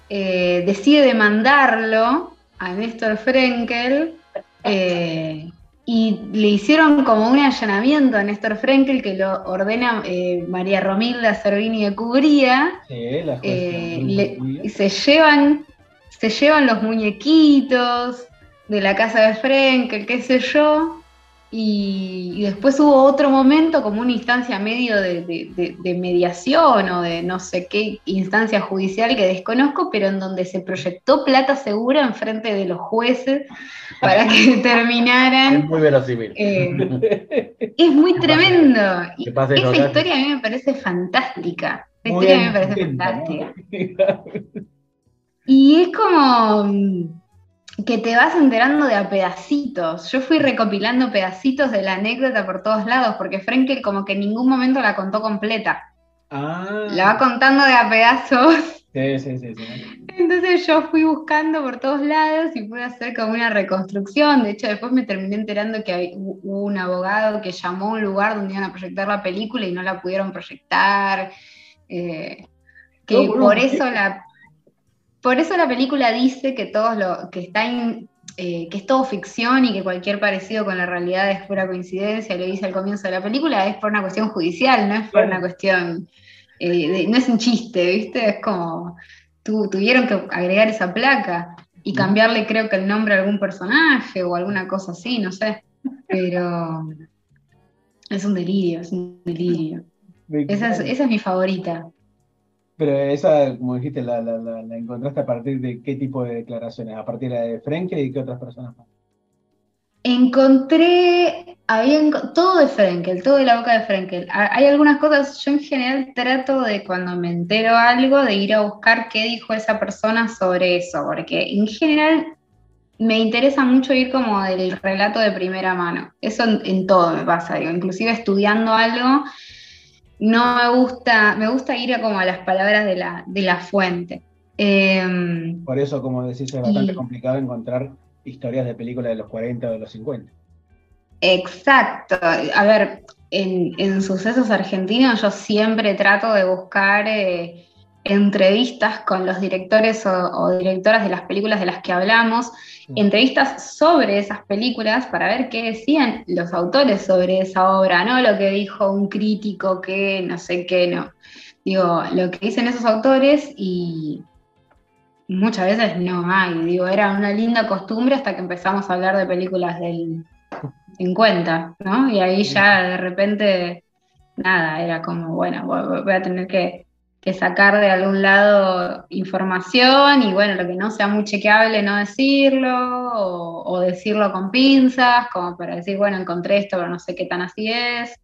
[0.09, 4.15] eh, decide demandarlo a Néstor Frenkel
[4.63, 5.51] eh,
[5.91, 11.33] y le hicieron como un allanamiento a Néstor Frenkel que lo ordena eh, María Romilda
[11.33, 12.79] Servini de Cubría.
[12.87, 15.65] Sí, la jueza eh, le- y se llevan,
[16.09, 18.27] se llevan los muñequitos
[18.67, 20.98] de la casa de Frenkel, qué sé yo,
[21.51, 26.89] y, y después hubo otro momento, como una instancia medio de, de- de- de mediación
[26.89, 31.55] o de no sé qué instancia judicial que desconozco, pero en donde se proyectó plata
[31.55, 33.47] segura en frente de los jueces
[33.99, 35.67] para que Es determinaran.
[35.67, 36.33] muy verosímil.
[36.35, 38.81] eh, es muy tremendo.
[39.17, 41.87] Y esa historia a mí me parece fantástica.
[42.03, 43.53] Esa historia a mí me parece fantástica.
[45.45, 47.21] Y es como mm,
[47.85, 50.11] que te vas enterando de a pedacitos.
[50.11, 54.21] Yo fui recopilando pedacitos de la anécdota por todos lados, porque Frenkel como que en
[54.21, 55.83] ningún momento la contó completa.
[56.31, 58.55] Ah, La va contando de a pedazos.
[58.93, 59.65] sí, sí, sí, sí.
[60.17, 64.43] Entonces yo fui buscando por todos lados y pude hacer como una reconstrucción.
[64.43, 68.35] De hecho, después me terminé enterando que hubo un abogado que llamó a un lugar
[68.35, 71.31] donde iban a proyectar la película y no la pudieron proyectar.
[71.87, 72.45] eh,
[73.05, 74.25] que No, por eso la
[75.21, 79.03] por eso la película dice que todos lo que está in- eh, que es todo
[79.03, 83.03] ficción y que cualquier parecido con la realidad es pura coincidencia, lo dice al comienzo
[83.03, 86.07] de la película, es por una cuestión judicial, no es por una cuestión,
[86.59, 88.29] eh, de- no es un chiste, ¿viste?
[88.29, 88.95] Es como,
[89.43, 94.23] tu- tuvieron que agregar esa placa y cambiarle creo que el nombre a algún personaje
[94.23, 95.63] o alguna cosa así, no sé,
[96.07, 96.87] pero
[98.09, 99.83] es un delirio, es un delirio.
[100.47, 101.87] Esa es, esa es mi favorita.
[102.79, 106.35] Pero esa, como dijiste, la, la, la, la encontraste a partir de qué tipo de
[106.35, 108.73] declaraciones, a partir de Frenkel y qué otras personas.
[110.01, 111.99] Encontré, había
[112.33, 114.27] todo de Frenkel, todo de la boca de Frenkel.
[114.31, 118.53] Ha- Hay algunas cosas, yo en general trato de cuando me entero algo, de ir
[118.53, 122.25] a buscar qué dijo esa persona sobre eso, porque en general
[122.97, 126.13] me interesa mucho ir como del relato de primera mano.
[126.21, 129.25] Eso en, en todo me pasa, digo, inclusive estudiando algo,
[130.19, 133.57] no me gusta, me gusta ir a como a las palabras de la, de la
[133.59, 134.23] fuente.
[134.57, 137.91] Em, Por eso, como decís, es bastante Y- complicado encontrar
[138.23, 140.31] historias de películas de los 40 o de los 50.
[141.21, 142.17] Exacto.
[142.21, 147.65] A ver, en, en sucesos argentinos yo siempre trato de buscar eh,
[148.03, 152.51] entrevistas con los directores o, o directoras de las películas de las que hablamos,
[152.95, 158.37] entrevistas sobre esas películas para ver qué decían los autores sobre esa obra, no lo
[158.37, 161.11] que dijo un crítico que no sé qué, no.
[161.65, 164.23] Digo, lo que dicen esos autores y
[165.27, 166.57] muchas veces no hay.
[166.65, 170.25] Digo, era una linda costumbre hasta que empezamos a hablar de películas del
[170.97, 172.09] 50, ¿no?
[172.09, 173.83] Y ahí ya de repente,
[174.35, 176.87] nada, era como, bueno, voy voy a tener que,
[177.21, 181.97] que sacar de algún lado información y bueno, lo que no sea muy chequeable, no
[181.97, 182.69] decirlo,
[183.13, 187.25] o, o decirlo con pinzas, como para decir, bueno, encontré esto, pero no sé qué
[187.25, 188.15] tan así es.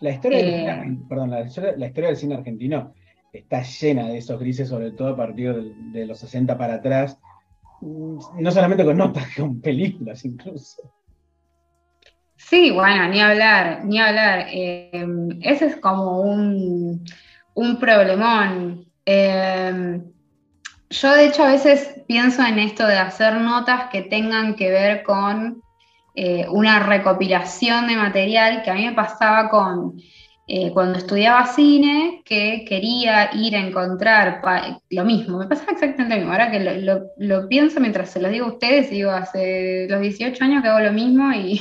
[0.00, 0.98] La historia, del Eh.
[1.08, 2.92] perdón, la, historia- la historia del cine argentino
[3.32, 7.18] está llena de esos grises, sobre todo a partir de, los 60 para atrás,
[7.80, 10.82] Mm, no solamente con notas, con películas incluso.
[12.36, 14.46] Sí, bueno, ni hablar, ni hablar.
[14.52, 15.06] Eh,
[15.42, 17.04] ese es como un,
[17.54, 18.86] un problemón.
[19.04, 20.00] Eh,
[20.90, 25.02] yo de hecho a veces pienso en esto de hacer notas que tengan que ver
[25.02, 25.62] con
[26.14, 29.98] eh, una recopilación de material que a mí me pasaba con
[30.48, 34.42] eh, cuando estudiaba cine, que quería ir a encontrar
[34.90, 36.32] lo mismo, me pasaba exactamente lo mismo.
[36.32, 36.60] Ahora que
[37.16, 40.80] lo, pienso mientras se lo digo a ustedes, digo, hace los 18 años que hago
[40.80, 41.58] lo mismo y,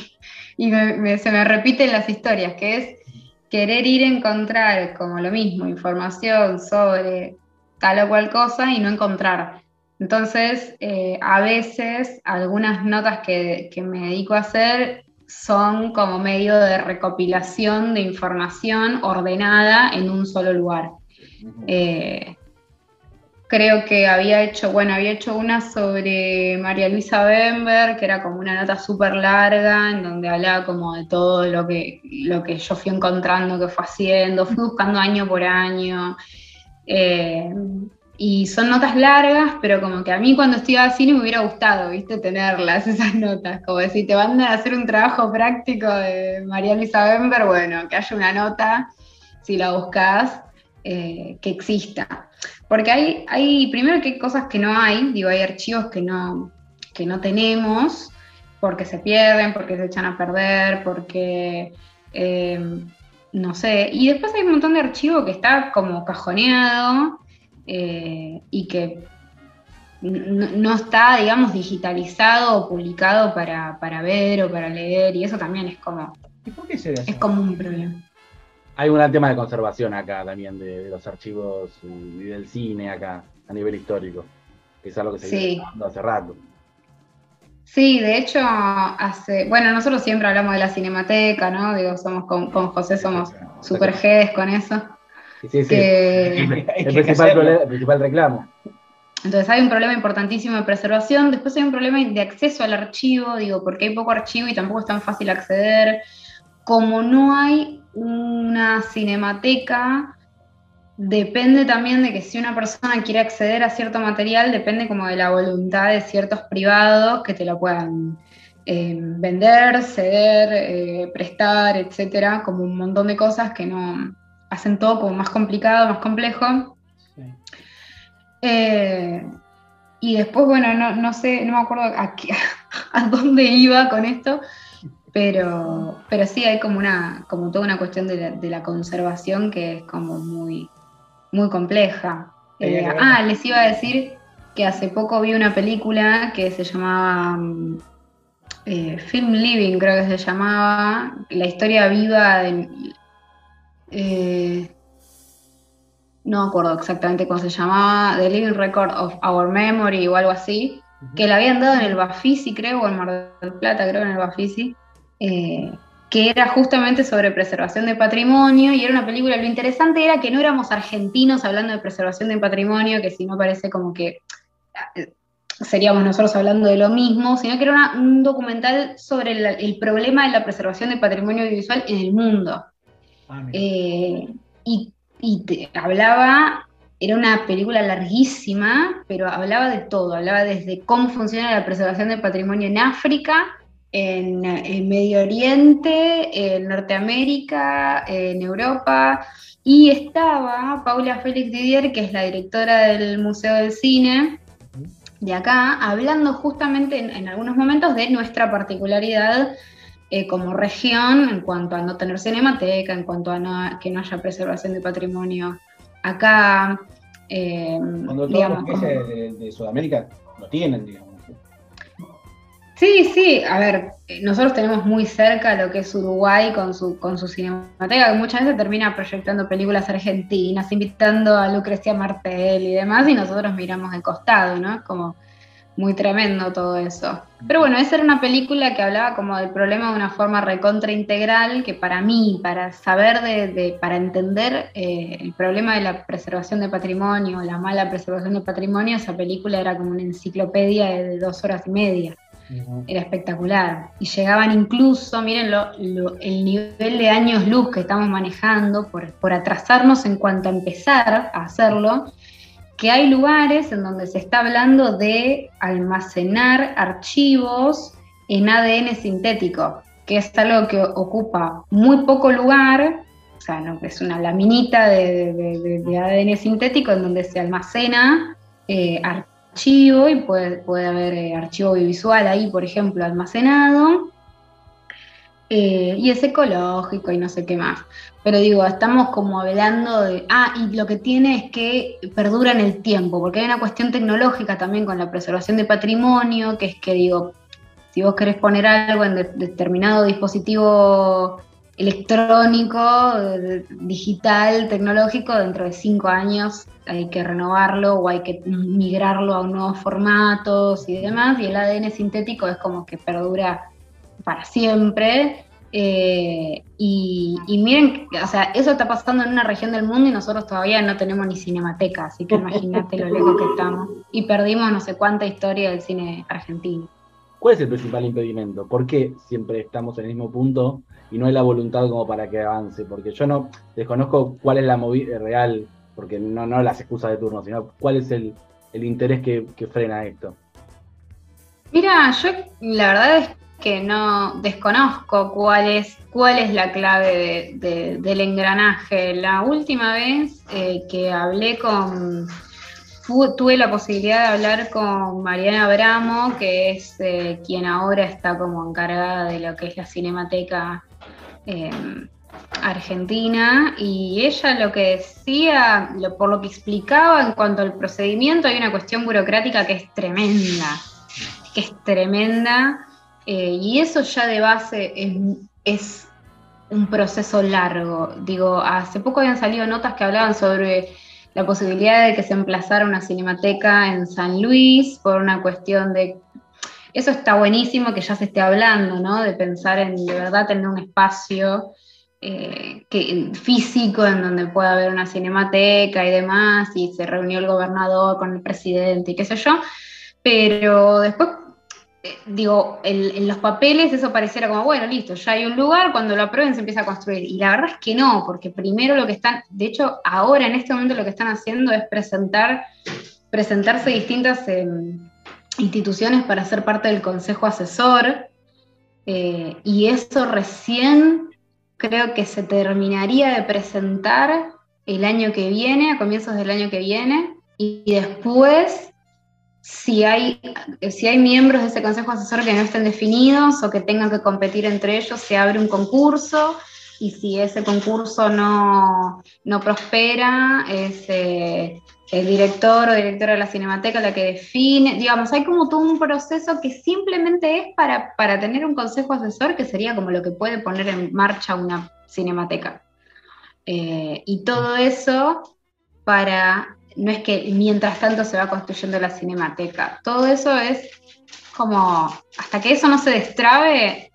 [0.58, 3.01] se me repiten las historias, que es
[3.52, 7.36] querer ir a encontrar como lo mismo, información sobre
[7.80, 9.62] tal o cual cosa y no encontrar.
[10.00, 16.56] Entonces, eh, a veces algunas notas que, que me dedico a hacer son como medio
[16.56, 20.92] de recopilación de información ordenada en un solo lugar.
[21.68, 22.36] Eh,
[23.52, 28.40] creo que había hecho, bueno, había hecho una sobre María Luisa Bember, que era como
[28.40, 32.76] una nota súper larga, en donde hablaba como de todo lo que, lo que yo
[32.78, 36.16] fui encontrando, que fue haciendo, fui buscando año por año.
[36.88, 37.54] Eh,
[38.16, 41.90] y son notas largas, pero como que a mí cuando estudiaba cine me hubiera gustado,
[41.90, 43.60] viste, tenerlas, esas notas.
[43.66, 47.98] Como si te mandan a hacer un trabajo práctico de María Luisa Bember, bueno, que
[47.98, 48.88] haya una nota,
[49.42, 50.40] si la buscas,
[50.86, 52.31] eh, que exista.
[52.72, 56.54] Porque hay, hay, primero que hay cosas que no hay, digo, hay archivos que no,
[56.94, 58.14] que no tenemos,
[58.62, 61.74] porque se pierden, porque se echan a perder, porque
[62.14, 62.86] eh,
[63.34, 63.90] no sé.
[63.92, 67.20] Y después hay un montón de archivo que está como cajoneado
[67.68, 69.04] eh, y que
[70.02, 75.68] no está, digamos, digitalizado o publicado para, para ver o para leer, y eso también
[75.68, 76.14] es como,
[76.46, 78.02] ¿Y por qué será es como un problema.
[78.82, 82.90] Hay un gran tema de conservación acá también, de, de los archivos y del cine
[82.90, 84.26] acá, a nivel histórico.
[84.82, 85.38] Que es algo que se Sí.
[85.38, 86.36] viene hace rato.
[87.64, 91.76] Sí, de hecho, hace, bueno, nosotros siempre hablamos de la cinemateca, ¿no?
[91.76, 94.82] Digo, somos con, con José somos super G's con eso.
[95.42, 95.70] Sí, sí, sí.
[95.70, 96.38] Que-
[96.78, 98.48] El, principal, el principal reclamo.
[99.24, 103.36] Entonces hay un problema importantísimo de preservación, después hay un problema de acceso al archivo,
[103.36, 106.02] digo, porque hay poco archivo y tampoco es tan fácil acceder.
[106.64, 110.16] Como no hay una cinemateca,
[110.98, 115.16] depende también de que si una persona quiere acceder a cierto material, depende como de
[115.16, 118.18] la voluntad de ciertos privados que te lo puedan
[118.66, 124.14] eh, vender, ceder, eh, prestar, etcétera, como un montón de cosas que no
[124.50, 126.78] hacen todo como más complicado, más complejo.
[127.16, 127.22] Sí.
[128.42, 129.24] Eh,
[130.00, 132.34] y después, bueno, no, no sé, no me acuerdo a, qué-
[132.94, 134.42] a dónde iba con esto,
[135.14, 139.52] pero, pero sí hay como una, como toda una cuestión de la, de la conservación
[139.52, 140.70] que es como muy,
[141.32, 142.32] muy compleja.
[142.60, 144.14] Eh, ah, les iba a decir
[144.56, 147.78] que hace poco vi una película que se llamaba mm,
[148.66, 152.70] eh, Film Living, creo que se llamaba, la historia viva de...
[153.92, 154.72] eh,
[156.24, 160.82] no acuerdo exactamente cómo se llamaba, The Living Record of Our Memory o algo así,
[161.16, 164.10] que la habían dado en el Bafisi, creo, o en Mar del Plata, creo, en
[164.10, 164.76] el Bafisi,
[165.22, 165.72] eh,
[166.10, 170.32] que era justamente sobre preservación de patrimonio, y era una película, lo interesante era que
[170.32, 174.18] no éramos argentinos hablando de preservación de patrimonio, que si no parece como que
[174.96, 175.14] eh,
[175.50, 179.32] seríamos nosotros hablando de lo mismo, sino que era una- un documental sobre
[179.66, 182.66] el problema de la preservación de patrimonio audiovisual en el mundo.
[183.30, 183.44] Ah.
[183.54, 184.28] Eh,
[184.66, 184.92] y
[185.24, 186.68] y te- hablaba,
[187.00, 192.22] era una película larguísima, pero hablaba de todo, hablaba desde cómo funciona la preservación del
[192.22, 193.46] patrimonio en África,
[193.92, 194.42] en,
[194.88, 199.26] Medio Oriente, en Norteamérica, en Europa,
[199.64, 204.40] y estaba Paula Félix Didier, que es la directora del Museo del Cine
[205.20, 209.56] de acá, hablando justamente en, en algunos momentos de nuestra particularidad
[210.10, 214.00] eh, como región en cuanto a no tener cinemateca, en cuanto a no- que no
[214.00, 215.60] haya preservación de patrimonio
[216.02, 216.80] acá.
[217.30, 220.08] eh, Cuando todos digamos, los países de Sudamérica
[220.40, 221.11] lo tienen, digamos.
[222.82, 226.98] Sí, sí, a ver, eh, nosotros tenemos muy cerca lo que es Uruguay con su,
[227.00, 232.74] con su cinemateca, que muchas veces termina proyectando películas argentinas, invitando a Lucrecia Martel y
[232.74, 234.84] demás, y nosotros miramos de costado, ¿no?
[234.84, 235.16] Como
[235.76, 237.24] muy tremendo todo eso.
[237.48, 240.92] Pero bueno, esa era una película que hablaba como del problema de una forma recontra
[240.92, 246.06] integral, que para mí, para saber de, de- para entender eh, el problema de la
[246.06, 251.20] preservación de patrimonio, la mala preservación de patrimonio, esa película era como una enciclopedia de
[251.20, 252.16] dos horas y media
[252.88, 253.92] era espectacular.
[254.00, 255.52] Y llegaban incluso, miren
[256.20, 261.32] el nivel de años luz que estamos manejando por, por atrasarnos en cuanto a empezar
[261.34, 262.12] a hacerlo,
[262.78, 267.94] que hay lugares en donde se está hablando de almacenar archivos
[268.28, 273.04] en ADN sintético, que es algo que ocupa muy poco lugar,
[273.38, 278.36] o sea, no, es una laminita de, ADN sintético en donde se almacena
[278.68, 279.02] eh,
[279.52, 284.10] archivo y puede, puede haber eh, archivo audiovisual ahí, por ejemplo, almacenado.
[285.50, 287.80] Eh, y es ecológico y no sé qué más.
[288.24, 290.26] Pero digo, estamos como hablando de.
[290.30, 293.92] Ah, y lo que tiene es que perdura en el tiempo, porque hay una cuestión
[293.92, 297.34] tecnológica también con la preservación de patrimonio, que es que digo,
[297.90, 301.42] si vos querés poner algo en de- determinado dispositivo
[301.78, 303.14] electrónico,
[303.70, 309.80] digital, tecnológico, dentro de cinco años hay que renovarlo o hay que migrarlo a nuevos
[309.80, 313.70] formatos y demás, y el ADN sintético es como que perdura
[314.24, 315.46] para siempre.
[315.72, 320.12] eh, y, y miren, o sea, eso está pasando en una región del mundo y
[320.12, 323.90] nosotros todavía no tenemos ni cinemateca, así que imagínate lo lejos que estamos.
[324.12, 326.90] Y perdimos no sé cuánta historia del cine argentino.
[327.42, 328.68] ¿Cuál es el principal impedimento?
[328.68, 332.30] ¿Por qué siempre estamos en el mismo punto y no hay la voluntad como para
[332.30, 332.86] que avance?
[332.86, 335.66] Porque yo no desconozco cuál es la movida real,
[335.96, 338.36] porque no, no las excusas de turno, sino cuál es el,
[338.74, 340.36] el interés que, que frena esto.
[341.72, 342.30] Mira, yo
[342.60, 343.30] la verdad es
[343.60, 349.16] que no desconozco cuál es, cuál es la clave de- de- del engranaje.
[349.16, 352.28] La última vez eh, que hablé con,
[353.38, 358.68] tuve la posibilidad de hablar con Mariana Abramo, que es eh, quien ahora está como
[358.70, 360.84] encargada de lo que es la cinemateca
[361.46, 361.72] eh,
[362.62, 368.48] argentina, y ella lo que decía, lo- por lo que explicaba en cuanto al procedimiento,
[368.48, 370.68] hay una cuestión burocrática que es tremenda
[371.54, 372.88] que es tremenda,
[373.26, 374.94] eh, y eso ya de base
[375.66, 376.08] es
[376.70, 378.14] un proceso largo.
[378.22, 380.90] Digo, hace poco habían salido notas que hablaban sobre
[381.34, 386.18] la posibilidad de que se emplazara una cinemateca en San Luis por una cuestión de...
[386.94, 389.22] Eso está buenísimo que ya se esté hablando, ¿no?
[389.22, 391.72] De pensar en de verdad tener un espacio
[392.24, 392.86] eh,
[393.34, 398.36] físico en donde pueda haber una cinemateca y demás, y se reunió el gobernador con
[398.36, 399.60] el presidente y qué sé yo,
[400.22, 401.30] pero después,
[402.04, 406.16] eh, digo, en los papeles eso pareciera como, bueno, listo, ya hay un lugar, cuando
[406.16, 407.24] lo aprueben se empieza a construir.
[407.24, 410.56] Y la verdad es que no, porque primero lo que están, de hecho, ahora en
[410.56, 412.66] este momento lo que están haciendo es presentar,
[413.30, 415.00] presentarse distintas em,
[415.60, 418.28] instituciones para ser parte del consejo asesor,
[419.06, 421.30] eh, y eso recién
[421.78, 424.54] creo que se terminaría de presentar
[424.88, 428.91] el año que viene, a comienzos del año que viene, y después
[429.62, 430.42] si hay,
[430.90, 434.22] si hay miembros de ese consejo asesor que no estén definidos o que tengan que
[434.22, 436.58] competir entre ellos, se abre un concurso
[437.00, 444.02] y si ese concurso no, no prospera, es el director o directora de la cinemateca
[444.02, 444.96] la que define.
[444.96, 449.56] Digamos, hay como todo un proceso que simplemente es para, para tener un consejo asesor
[449.56, 452.84] que sería como lo que puede poner en marcha una cinemateca.
[453.66, 455.58] Eh, y todo eso
[456.04, 460.00] para no es que mientras tanto se va construyendo la cinemateca.
[460.04, 460.90] Todo eso es
[461.56, 464.12] como, hasta que eso no se destrabe,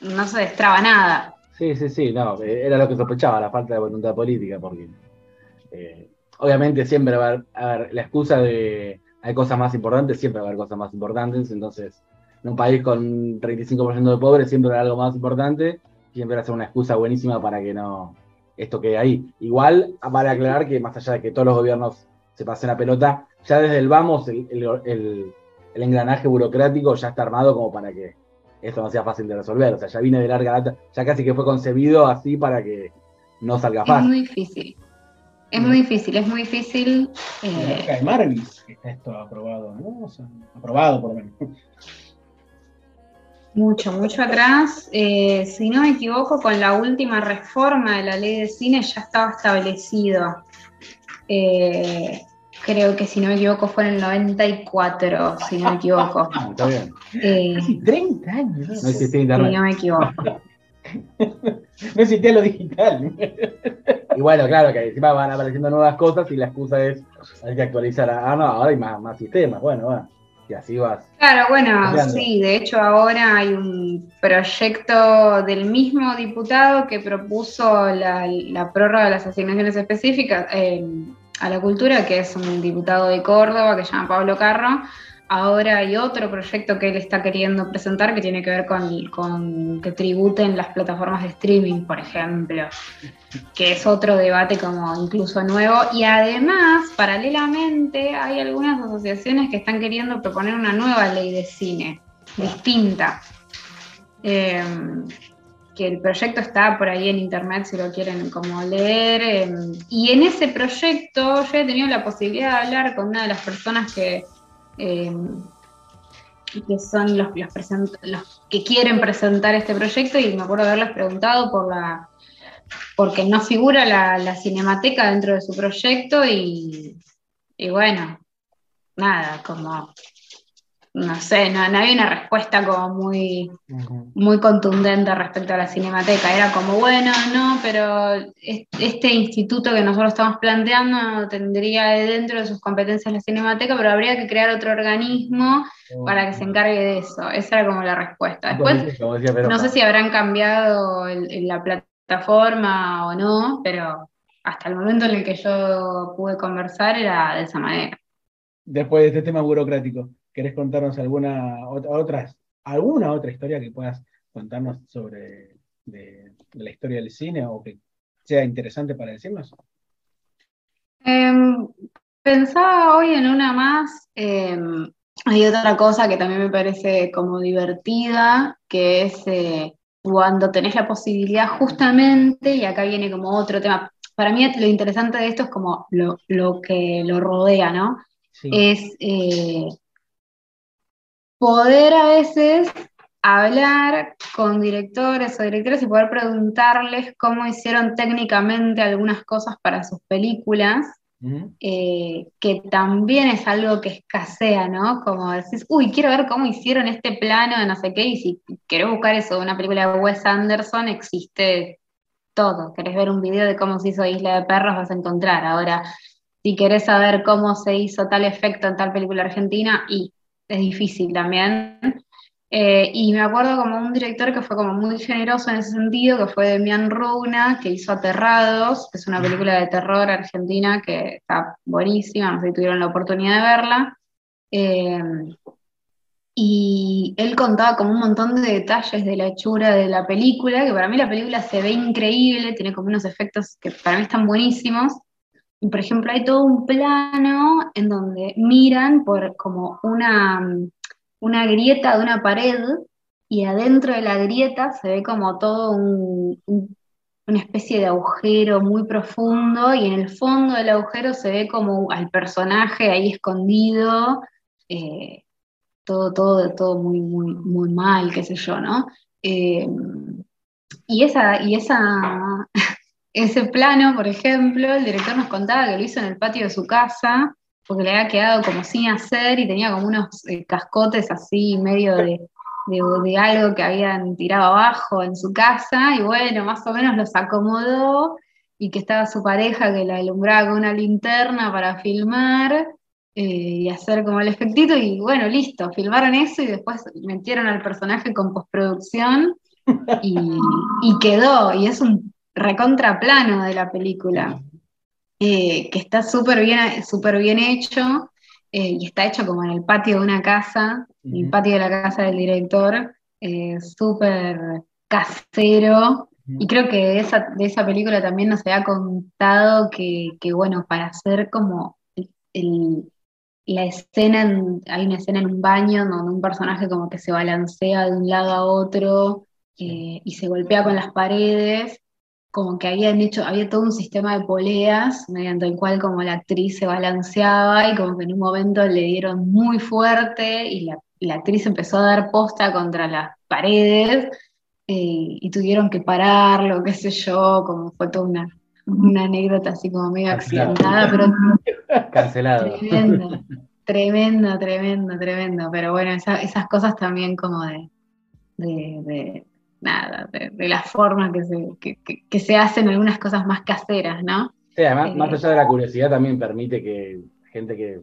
[0.00, 1.34] no se destraba nada.
[1.56, 4.88] Sí, sí, sí, no, eh, era lo que sospechaba, la falta de voluntad política, porque
[5.72, 6.08] eh,
[6.38, 10.46] obviamente siempre va a haber, ver, la excusa de hay cosas más importantes, siempre va
[10.46, 12.00] a haber cosas más importantes, entonces
[12.44, 15.80] en un país con un 35% de pobres siempre va a haber algo más importante,
[16.12, 18.14] siempre va a ser una excusa buenísima para que no
[18.58, 19.24] esto quede ahí.
[19.40, 23.26] Igual vale aclarar que más allá de que todos los gobiernos se pasen la pelota,
[23.46, 25.32] ya desde el vamos el, el- el-
[25.74, 28.14] el engranaje burocrático ya está armado como para que
[28.60, 29.74] esto no sea fácil de resolver.
[29.74, 32.90] O sea, ya viene de larga data, ya casi que fue concebido así para que
[33.40, 34.08] no salga Es fácil.
[34.08, 34.76] muy difícil.
[35.50, 37.10] Es muy difícil, es muy difícil.
[37.42, 40.04] En la eh, época de Marvis que está esto aprobado, ¿no?
[40.04, 41.32] O sea, aprobado por lo menos.
[43.58, 44.88] Mucho, mucho atrás.
[44.92, 49.00] Eh, si no me equivoco, con la última reforma de la ley de cine ya
[49.02, 50.44] estaba establecido.
[51.28, 52.22] Eh,
[52.64, 56.30] creo que si no me equivoco fue en el 94, si no me equivoco.
[56.32, 56.92] Ah, Está bien.
[57.22, 58.68] Eh, Casi 30 años.
[58.68, 59.52] No existe si internet.
[59.52, 60.12] no me equivoco.
[61.94, 63.12] No existía lo digital.
[64.16, 67.02] Y bueno, claro, que encima van apareciendo nuevas cosas y la excusa es
[67.44, 68.08] hay que actualizar.
[68.10, 69.60] Ah, no, ahora hay más, más sistemas.
[69.60, 70.08] Bueno, va.
[70.48, 71.04] Y así vas.
[71.18, 78.26] Claro, bueno, sí, de hecho ahora hay un proyecto del mismo diputado que propuso la,
[78.26, 80.86] la prórroga de las asignaciones específicas eh,
[81.40, 84.82] a la cultura, que es un diputado de Córdoba que se llama Pablo Carro.
[85.30, 89.92] Ahora hay otro proyecto que él está queriendo presentar que tiene que ver con, que
[89.92, 92.66] tributen las plataformas de streaming, por ejemplo,
[93.54, 95.76] que es otro debate como incluso nuevo.
[95.92, 102.00] Y además, paralelamente, hay algunas asociaciones que están queriendo proponer una nueva ley de cine,
[102.38, 103.20] distinta.
[104.22, 104.64] Eh,
[105.76, 109.22] que el proyecto está por ahí en internet si lo quieren como leer.
[109.22, 109.54] eh,
[109.88, 113.40] y en ese proyecto yo he tenido la posibilidad de hablar con una de las
[113.42, 114.24] personas que,
[114.78, 115.12] eh,
[116.66, 117.28] que son los,
[118.02, 122.08] los, que quieren presentar este proyecto y me acuerdo haberles preguntado por la
[122.96, 126.96] porque no figura la, la cinemateca dentro de su proyecto y,
[127.56, 128.18] y bueno,
[128.96, 129.94] nada, como
[130.98, 133.50] no sé, no, no había una respuesta como muy,
[134.14, 136.34] muy contundente respecto a la cinemateca.
[136.36, 142.46] Era como, bueno, no, pero es- este instituto que nosotros estamos planteando tendría dentro de
[142.46, 145.64] sus competencias la cinemateca, pero habría que crear otro organismo
[146.04, 147.30] para que se encargue de eso.
[147.30, 148.48] Esa era como la respuesta.
[148.48, 148.98] Después,
[149.48, 154.10] no sé si habrán cambiado el- el- la plataforma o no, pero
[154.44, 157.98] hasta el momento en el que yo pude conversar era de esa manera.
[158.64, 164.02] Después de este tema burocrático, ¿querés contarnos alguna ot- otras, alguna otra historia que puedas
[164.32, 167.78] contarnos sobre de, de la historia del cine o que
[168.24, 169.52] sea interesante para decirnos?
[171.04, 171.68] Em,
[172.22, 174.08] pensaba hoy en una más.
[174.14, 174.90] em,
[175.24, 180.86] hay otra cosa que también me parece como divertida, que es eh, cuando tenés la
[180.86, 183.90] posibilidad justamente, y acá viene como otro tema.
[184.14, 187.98] Para mí lo interesante de esto es como lo, lo que lo rodea, ¿no?
[188.32, 188.50] Sí.
[188.50, 189.68] Es eh,
[191.38, 192.70] poder a veces
[193.22, 199.98] hablar con directores o directores y poder preguntarles cómo hicieron técnicamente algunas cosas para sus
[200.08, 200.86] películas
[201.60, 205.00] eh, que también es algo que escasea, ¿no?
[205.04, 208.40] Como decís, uy, quiero ver cómo hicieron este plano de no sé qué, y si
[208.68, 211.80] querés buscar eso de una película de Wes Anderson, existe
[212.34, 212.72] todo.
[212.72, 215.44] Querés ver un video de cómo se hizo Isla de Perros, vas a encontrar.
[215.44, 215.82] Ahora,
[216.44, 220.12] si querés saber cómo se hizo tal efecto en tal película argentina, y
[220.48, 221.78] es difícil también.
[222.50, 226.16] Eh, y me acuerdo como un director que fue como muy generoso en ese sentido,
[226.18, 231.16] que fue Demian Runa, que hizo Aterrados, que es una película de terror argentina que
[231.16, 233.98] está buenísima, no sé si tuvieron la oportunidad de verla.
[234.50, 235.02] Eh,
[236.40, 240.72] y él contaba como un montón de detalles de la hechura de la película, que
[240.72, 244.24] para mí la película se ve increíble, tiene como unos efectos que para mí están
[244.24, 244.92] buenísimos.
[245.60, 250.40] Por ejemplo, hay todo un plano en donde miran por como una,
[251.20, 252.60] una grieta de una pared
[253.28, 256.76] y adentro de la grieta se ve como todo un- un-
[257.26, 261.90] una especie de agujero muy profundo y en el fondo del agujero se ve como
[261.90, 264.22] al personaje ahí escondido,
[264.68, 265.24] eh,
[265.84, 268.86] todo, todo, todo muy, muy, muy mal, qué sé yo, ¿no?
[269.22, 269.66] Eh,
[270.86, 271.76] y esa, y esa,
[273.12, 276.50] ese plano, por ejemplo, el director nos contaba que lo hizo en el patio de
[276.50, 277.34] su casa,
[277.66, 281.96] porque le había quedado como sin hacer y tenía como unos eh, cascotes así medio
[281.96, 282.20] de,
[282.66, 287.14] de, algo que habían tirado abajo en su casa, y bueno, más o menos los
[287.14, 288.16] acomodó,
[288.58, 292.68] y que estaba su pareja que la alumbraba con una linterna para filmar,
[293.14, 297.62] eh, y hacer como el efectito, y bueno, listo, filmaron eso y después metieron al
[297.62, 299.34] personaje con postproducción
[300.02, 300.16] y,
[300.82, 304.40] y quedó, y es un recontraplano de la película,
[305.20, 308.10] eh, que está súper bien, súper bien hecho,
[308.52, 311.70] eh, y está hecho como en el patio de una casa, el patio de la
[311.82, 314.40] casa del director, eh, súper
[314.88, 316.08] casero,
[316.38, 320.66] y creo que de esa, de esa película también nos había contado que, que, bueno,
[320.68, 322.92] para hacer como el- el-
[323.46, 327.12] la escena, en- hay una escena en un baño donde un personaje como que se
[327.12, 329.26] balancea de un lado a otro
[329.58, 331.80] eh, y se golpea con las paredes,
[332.30, 336.14] como que habían hecho, había todo un sistema de poleas mediante el cual como la
[336.14, 340.78] actriz se balanceaba y como que en un momento le dieron muy fuerte y la,
[341.00, 344.06] la actriz empezó a dar posta contra las paredes
[344.66, 348.28] eh, y tuvieron que pararlo, qué sé yo, como fue toda una,
[348.66, 351.06] una anécdota así como medio accidentada, pero
[351.92, 352.58] Cancelado.
[352.58, 353.24] Tremendo,
[353.64, 355.48] tremendo, tremendo, tremendo.
[355.50, 357.70] Pero bueno, esa- esas cosas también como de,
[358.38, 359.26] de, de-
[359.60, 363.42] nada, de, de la forma que se, que, que- que se hacen algunas cosas más
[363.42, 364.32] caseras, ¿no?
[364.56, 367.00] Sí, además, Eh, más allá de la curiosidad, también permite que
[367.32, 367.80] gente que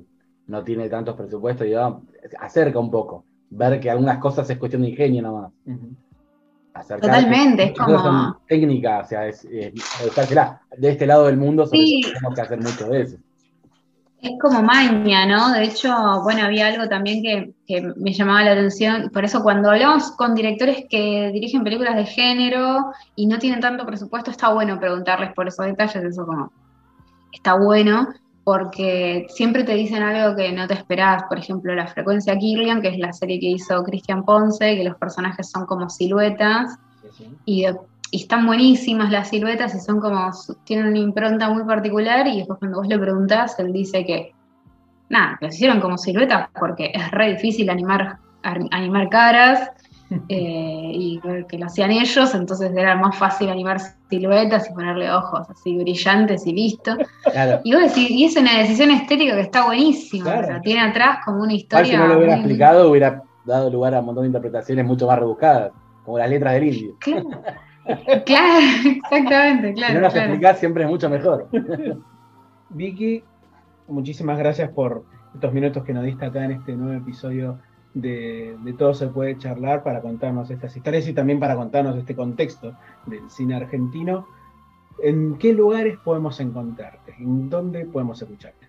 [0.47, 1.67] no tiene tantos presupuestos,
[2.39, 3.25] acerca un poco.
[3.49, 5.51] Ver que algunas cosas es cuestión de ingenio nomás.
[6.73, 7.07] Acercarse.
[7.23, 9.73] Totalmente, es como- son técnicas, o sea, es, es
[10.03, 10.61] buscársela.
[10.77, 12.01] De este lado del mundo, sobre Sí.
[12.13, 13.17] tenemos que hacer mucho de eso.
[14.25, 15.51] Es como maña, ¿no?
[15.51, 19.11] De hecho, bueno, había algo también que, que me llamaba la atención.
[19.13, 23.85] Por eso cuando hablamos con directores que dirigen películas de género y no tienen tanto
[23.85, 26.51] presupuesto, está bueno preguntarles por esos detalles, eso como
[27.31, 28.07] está bueno,
[28.43, 31.25] porque siempre te dicen algo que no te esperás.
[31.29, 34.95] Por ejemplo, La Frecuencia Kirlian, que es la serie que hizo Cristian Ponce, que los
[34.95, 36.79] personajes son como siluetas
[37.45, 37.65] y,
[38.11, 40.29] y están buenísimas las siluetas y son como,
[40.63, 44.33] tienen una impronta muy particular y después cuando vos le preguntás, él dice que,
[45.09, 49.69] nada, los hicieron como siluetas porque es re difícil animar ar- animar caras
[50.29, 53.79] eh, y que lo hacían ellos, entonces era más fácil animar
[54.09, 56.95] siluetas y ponerle ojos así brillantes y listo.
[57.31, 57.61] Claro.
[57.63, 60.41] Y vos decís, y es una decisión estética que está buenísima, Claro.
[60.41, 61.85] o sea, tiene atrás como una historia.
[61.93, 65.07] si no lo hubiera muy- explicado, hubiera dado lugar a un montón de interpretaciones mucho
[65.07, 65.71] más rebuscadas,
[66.03, 66.95] como las letras del indio.
[66.99, 67.29] Claro,
[68.25, 69.93] claro, exactamente, si claro.
[69.95, 70.29] no las claro.
[70.29, 71.47] explicás, siempre es mucho mejor.
[72.69, 73.23] Vicky,
[73.87, 77.59] muchísimas gracias por estos minutos que nos diste acá en este nuevo episodio
[77.93, 82.15] de, de Todo se puede charlar para contarnos estas historias y también para contarnos este
[82.15, 82.73] contexto
[83.05, 84.27] del cine argentino.
[85.01, 87.15] ¿En qué lugares podemos encontrarte?
[87.19, 88.67] ¿En dónde podemos escucharte?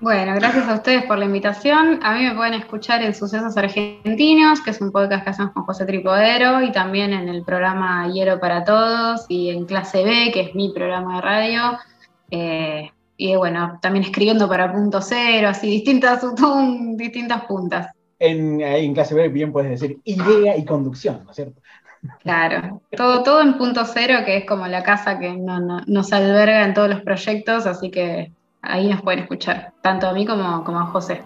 [0.00, 2.00] Bueno, gracias a ustedes por la invitación.
[2.02, 5.64] A mí me pueden escuchar en Sucesos Argentinos, que es un podcast que hacemos con
[5.64, 10.40] José Tripodero, y también en el programa Hiero para Todos y en Clase B, que
[10.40, 11.78] es mi programa de radio.
[12.30, 16.24] Eh, y bueno, también escribiendo para Punto Cero, así distintas,
[16.96, 17.88] distintas puntas.
[18.18, 21.60] En, clase B bien puedes decir idea y conducción, ¿no es cierto?
[22.22, 26.10] Claro, todo, todo en Punto Cero, que es como la casa que no- no- nos
[26.14, 28.32] alberga en todos los proyectos, así que
[28.62, 30.44] ahí nos pueden escuchar, tanto a mí como,
[30.78, 31.22] a José.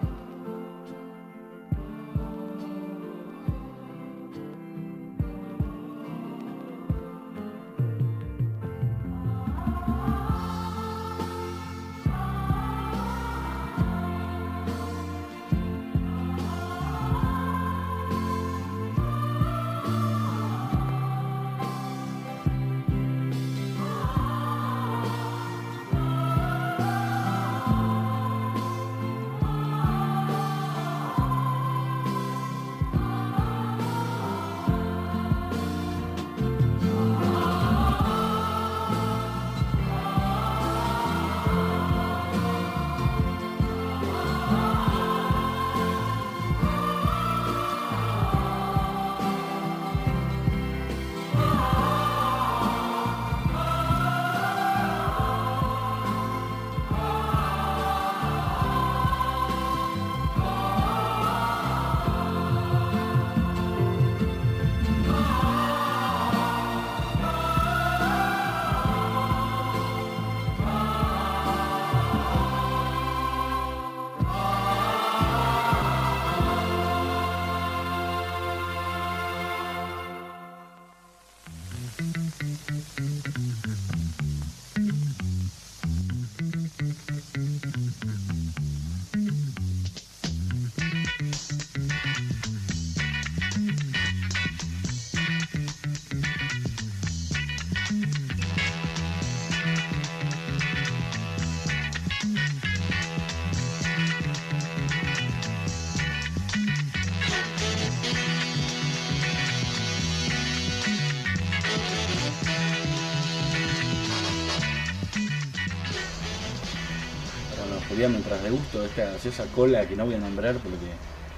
[118.05, 120.77] Julián, mientras le gusto esta gaseosa cola que no voy a nombrar porque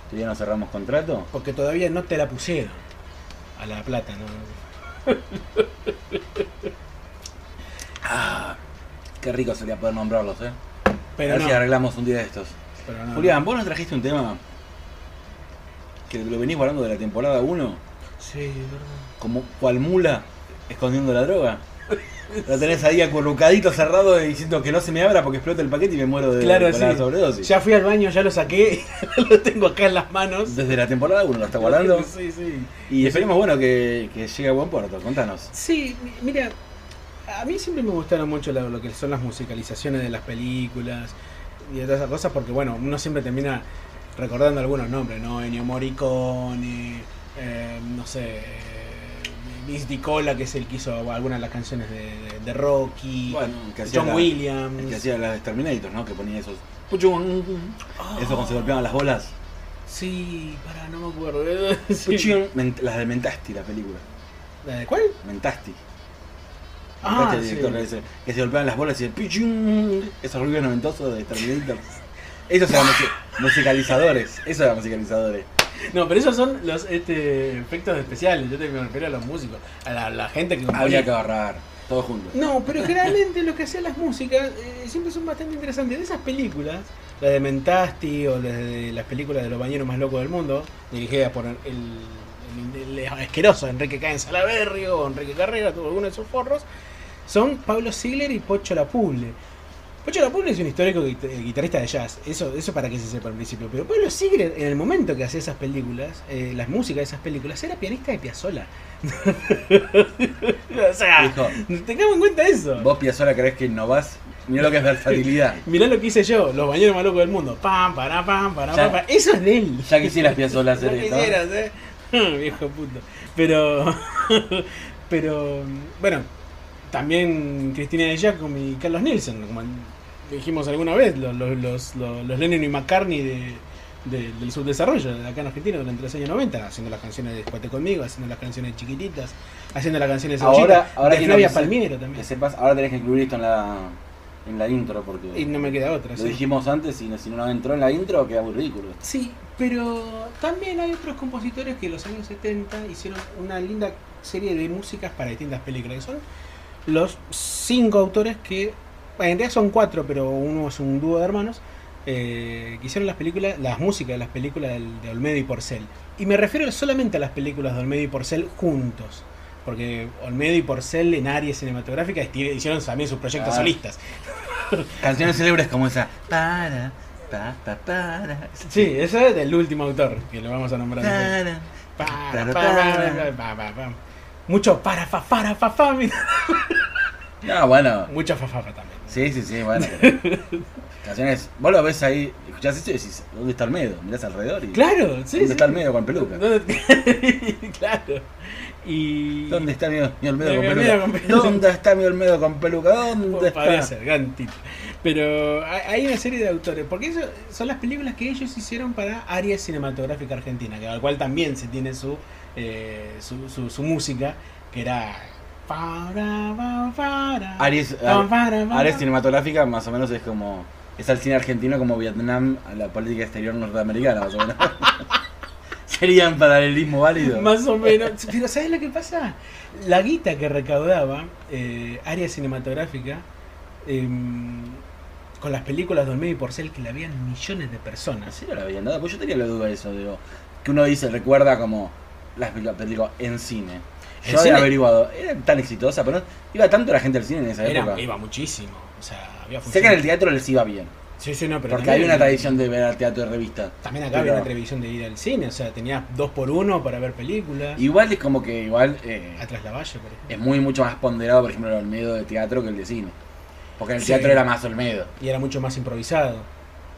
[0.10, 1.26] todavía no cerramos contrato.
[1.32, 2.72] Porque todavía no te la pusieron
[3.60, 4.26] a la plata, ¿no?
[8.10, 8.56] Ah,
[9.20, 10.52] qué rico sería poder nombrarlos, ¿eh?
[11.18, 11.48] Pero a ver no.
[11.50, 12.48] si arreglamos un día de estos.
[12.86, 13.16] Pero no.
[13.16, 14.38] Julián, vos nos trajiste un tema
[16.10, 17.76] que lo venís guardando de la temporada 1,
[18.20, 18.86] Sí, es verdad.
[19.20, 20.22] como cual mula
[20.70, 21.58] escondiendo la droga.
[22.48, 25.96] Lo tenés ahí acurrucadito, cerrado, diciendo que no se me abra porque explota el paquete
[25.96, 26.98] y me muero de, Claro, la sí.
[26.98, 27.48] sobredosis.
[27.48, 28.84] Ya fui al baño, ya lo saqué,
[29.30, 30.56] lo tengo acá en las manos.
[30.56, 32.04] Desde la temporada 1 lo está guardando.
[32.18, 32.60] Sí, sí.
[32.92, 35.00] Y esperemos, bueno, que, que llegue a buen puerto.
[35.00, 35.50] Contanos.
[35.54, 36.50] Sí, mi- mira,
[37.40, 41.12] a mí siempre me gustaron mucho lo, que son las musicalizaciones de las películas
[41.74, 43.62] y de todas esas cosas, porque bueno, uno siempre termina
[44.18, 45.42] recordando algunos nombres, ¿no?
[45.44, 47.02] Ennio Morricone,
[47.40, 48.42] eh, no sé, eh,
[49.68, 52.54] Vince Di Cola, que es el que hizo algunas de las canciones de, de- de
[52.54, 53.54] Rocky, Bueno,
[53.94, 54.80] John la- Williams.
[54.84, 56.06] El que hacía las de Terminator, ¿no?
[56.06, 56.56] Que ponía esos.
[56.90, 57.44] Puchun.
[58.20, 59.28] Eso cuando se golpeaban las bolas.
[59.88, 61.44] Sí, para, no me acuerdo.
[61.94, 62.12] Sí.
[62.12, 62.48] Puchun.
[62.56, 63.98] Ment- Las de Mentasti, la película.
[64.66, 65.02] ¿La de cuál?
[65.26, 65.74] Mentasti.
[67.04, 68.06] Ah, Mentasti, el director sí.
[68.26, 70.10] que se golpeaban las bolas y el Puchun.
[70.24, 71.78] Esos ruidos noventosos de Terminator.
[72.50, 73.10] Esos eran musi-
[73.40, 74.40] musicalizadores.
[74.46, 75.44] Esos eran musicalizadores.
[75.94, 78.50] No, pero esos son los este, efectos especiales.
[78.50, 80.84] Yo te me refiero a los músicos, a la, la gente que componía.
[80.84, 81.56] Habría que agarrar.
[81.88, 82.36] Todos juntos.
[82.36, 85.98] No, pero generalmente lo que hacían las músicas eh, siempre son bastante interesantes.
[85.98, 86.76] De esas películas,
[87.22, 90.64] la de Mentasti o las de las películas de los bañeros más locos del mundo,
[90.92, 96.10] dirigidas por el, el- el asqueroso Enrique Caen Salaberrio o Enrique Carrera, todo alguno de
[96.10, 96.64] esos forros,
[97.28, 99.28] son Pablo Ziegler y Pocho Lapuble.
[100.08, 103.28] Pocho Capone es un histórico eh, guitarrista de jazz, eso, eso para que se sepa
[103.28, 103.68] al principio.
[103.70, 107.20] Pero Pablo Sigre, en el momento que hacía esas películas, eh, las músicas de esas
[107.20, 108.66] películas, era pianista de Piazzolla.
[110.90, 111.30] o sea,
[111.86, 112.80] tengamos en cuenta eso.
[112.82, 114.18] vos Piazzolla crees que innovás.
[114.48, 115.56] Mirá lo que es versatilidad.
[115.66, 117.58] Mirá lo que hice yo, los bañeros más locos del mundo.
[117.62, 119.04] Pam, para, pam, para, Ya- pam.
[119.10, 119.78] Eso es de él.
[119.90, 121.16] Ya quisieras Piazzolla hacer No esto.
[121.18, 121.72] quisieras, eh.
[122.40, 123.00] Viejo puto.
[123.36, 123.94] Pero.
[125.10, 125.64] pero.
[126.00, 126.22] Bueno,
[126.92, 129.62] también Cristina de Giacomo y Carlos Nielsen, como
[130.32, 133.54] dijimos alguna vez, los, los, los, los, los Lennon y McCartney de,
[134.06, 137.40] de- del subdesarrollo de acá en Argentina durante los años 90, haciendo las canciones de
[137.42, 139.32] Escuate conmigo, haciendo las canciones chiquititas,
[139.74, 141.50] haciendo las canciones de Ahora, ahora de Flavia
[142.16, 143.76] que sepas, ahora tenés que incluir esto en la,
[144.50, 146.12] en la intro porque Y no me queda otra.
[146.12, 146.30] lo sí.
[146.30, 148.86] dijimos antes y no- si no entró en la intro queda muy ridículo.
[149.02, 150.04] Sí, pero
[150.42, 155.12] también hay otros compositores que en los años 70 hicieron una linda serie de músicas
[155.12, 155.98] para distintas películas.
[155.98, 156.16] que son
[156.88, 158.64] los cinco autores que,
[159.20, 161.62] en realidad son cuatro, pero uno es un dúo de hermanos,
[162.06, 164.72] eh, que hicieron las películas, las músicas de las películas
[165.04, 165.82] de Olmedo y Porcel.
[166.18, 169.24] Y me refiero solamente a las películas de Olmedo y Porcel juntos.
[169.66, 173.58] Porque Olmedo y Porcel en áreas cinematográficas hicieron también sus proyectos Ah.
[173.58, 174.00] solistas.
[175.02, 176.08] Canciones célebres como esa.
[176.30, 176.94] Para,
[177.30, 178.48] pa, pa, para.
[178.70, 181.04] Sí, ese es del último autor, que lo vamos a nombrar.
[181.04, 181.60] Para.
[181.98, 183.90] Para, Para, para, para.
[184.48, 186.16] Mucho para, fa, para, fa, fa, mira.
[187.44, 188.08] No, bueno.
[188.14, 188.86] Mucho fa, fa, también.
[189.08, 189.86] Sí, sí, sí, bueno.
[191.06, 191.50] Canciones.
[191.60, 193.96] Vos lo ves ahí, escuchás esto y decís, ¿dónde está el medio?
[194.04, 194.68] Mirás alrededor y.
[194.68, 195.38] Claro, sí.
[195.38, 195.52] ¿Dónde sí.
[195.52, 196.38] está el medio con peluca?
[196.38, 196.62] ¿Dónde-
[197.80, 198.22] claro.
[198.86, 199.48] Y.
[199.48, 201.00] ¿Dónde está mi, mi Olmedo con peluca?
[201.02, 201.34] con peluca.
[201.36, 202.90] ¿Dónde está mi Olmedo con peluca?
[202.94, 203.82] ¿Dónde Podría está?
[203.84, 204.58] ser, gran título.
[205.04, 207.22] Pero hay hay una serie de autores, porque eso
[207.52, 211.68] son las películas que ellos hicieron para área cinematográfica argentina, que al cual también se
[211.68, 212.18] tiene su,
[212.58, 214.34] eh, su, su, su música,
[214.74, 215.16] que era...
[217.60, 217.96] Aries.
[218.04, 220.66] Área cinematográfica más o menos es como.
[220.98, 224.56] Es al cine argentino como Vietnam a la política exterior norteamericana, más o menos.
[225.86, 227.42] Sería un paralelismo válido.
[227.42, 228.28] Más o menos.
[228.32, 229.36] Pero ¿sabes lo que pasa?
[229.86, 233.20] La guita que recaudaba eh, área cinematográfica
[233.86, 234.64] em,
[235.40, 238.30] con las películas de Olmedo y Porcel que la veían millones de personas.
[238.30, 240.18] Así no la había nada, pues yo tenía la duda de eso, digo.
[240.64, 241.92] Que uno dice, recuerda como
[242.38, 243.74] las películas en cine.
[243.74, 244.58] ¿En Yo había cine?
[244.58, 246.24] averiguado, era tan exitosa, pero no,
[246.54, 248.00] iba tanto la gente al cine en esa Era, época.
[248.02, 248.70] iba muchísimo.
[249.00, 250.86] O sea, había Sé que en el teatro les iba bien.
[251.18, 253.72] Sí, sí, no, pero Porque hay una tradición de ver al teatro de revista.
[253.82, 256.52] También acá Pero había una televisión de ir al cine, o sea, tenías dos por
[256.52, 257.80] uno para ver películas.
[257.80, 260.28] Igual es como que igual eh, Atrás la valle, por ejemplo.
[260.30, 263.08] es muy mucho más ponderado, por ejemplo, el Olmedo de teatro que el de cine.
[263.80, 264.12] Porque en el Sí.
[264.12, 265.06] teatro era más Olmedo.
[265.22, 266.38] Y era mucho más improvisado.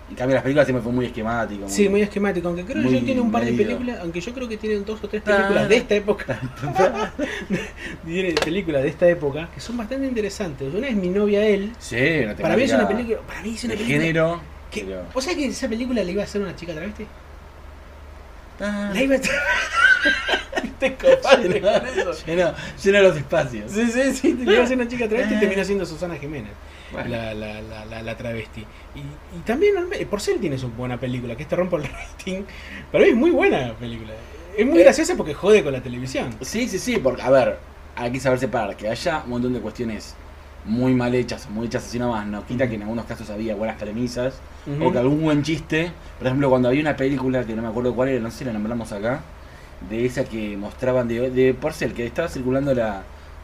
[0.10, 1.70] En cambio las películas siempre fue muy esquemático.
[1.70, 4.47] Sí, muy esquemático, aunque creo que ya tiene un par de películas, aunque yo creo
[4.49, 6.39] que tienen dos o tres películas de esta época.
[8.05, 10.74] tiene películas de esta época que son bastante interesantes.
[10.74, 11.72] Una es Mi novia él.
[11.80, 14.41] Sí, una Para mí es una película, para mí es una de película género.
[14.72, 17.05] que- pero- ¿Vos sabés que esa película le iba a hacer una chica travesti?
[18.62, 19.20] Ah, La iba a
[20.80, 22.12] Te copaste con eso.
[22.26, 22.54] lleno,
[22.84, 23.72] lleno los espacios.
[23.72, 26.52] Sí, sí, sí, a hacer una chica travesti y terminó siendo Susana Jiménez.
[26.92, 27.10] Bueno.
[27.10, 28.62] La, la, la, la, la travesti.
[28.96, 29.76] Y, y también
[30.10, 32.44] Porcel tiene su buena película, que este rompo el rating.
[32.92, 34.14] Para mí es muy buena película.
[34.58, 34.84] Es muy Eh.
[34.84, 36.30] graciosa porque jode con la televisión.
[36.42, 37.58] Sí, sí, sí, porque, a ver,
[37.96, 40.16] hay que saber separar que haya un montón de cuestiones
[40.66, 43.78] muy mal hechas, muy hechas así nomás, no quita que en algunos casos había buenas
[43.78, 44.40] premisas,
[44.82, 47.96] o que algún buen chiste, por ejemplo, cuando había una película que no me acuerdo
[47.96, 49.22] cuál era, no sé si la nombramos acá,
[49.90, 53.04] de esa que mostraban de, de Porcel, que estaba circulando la,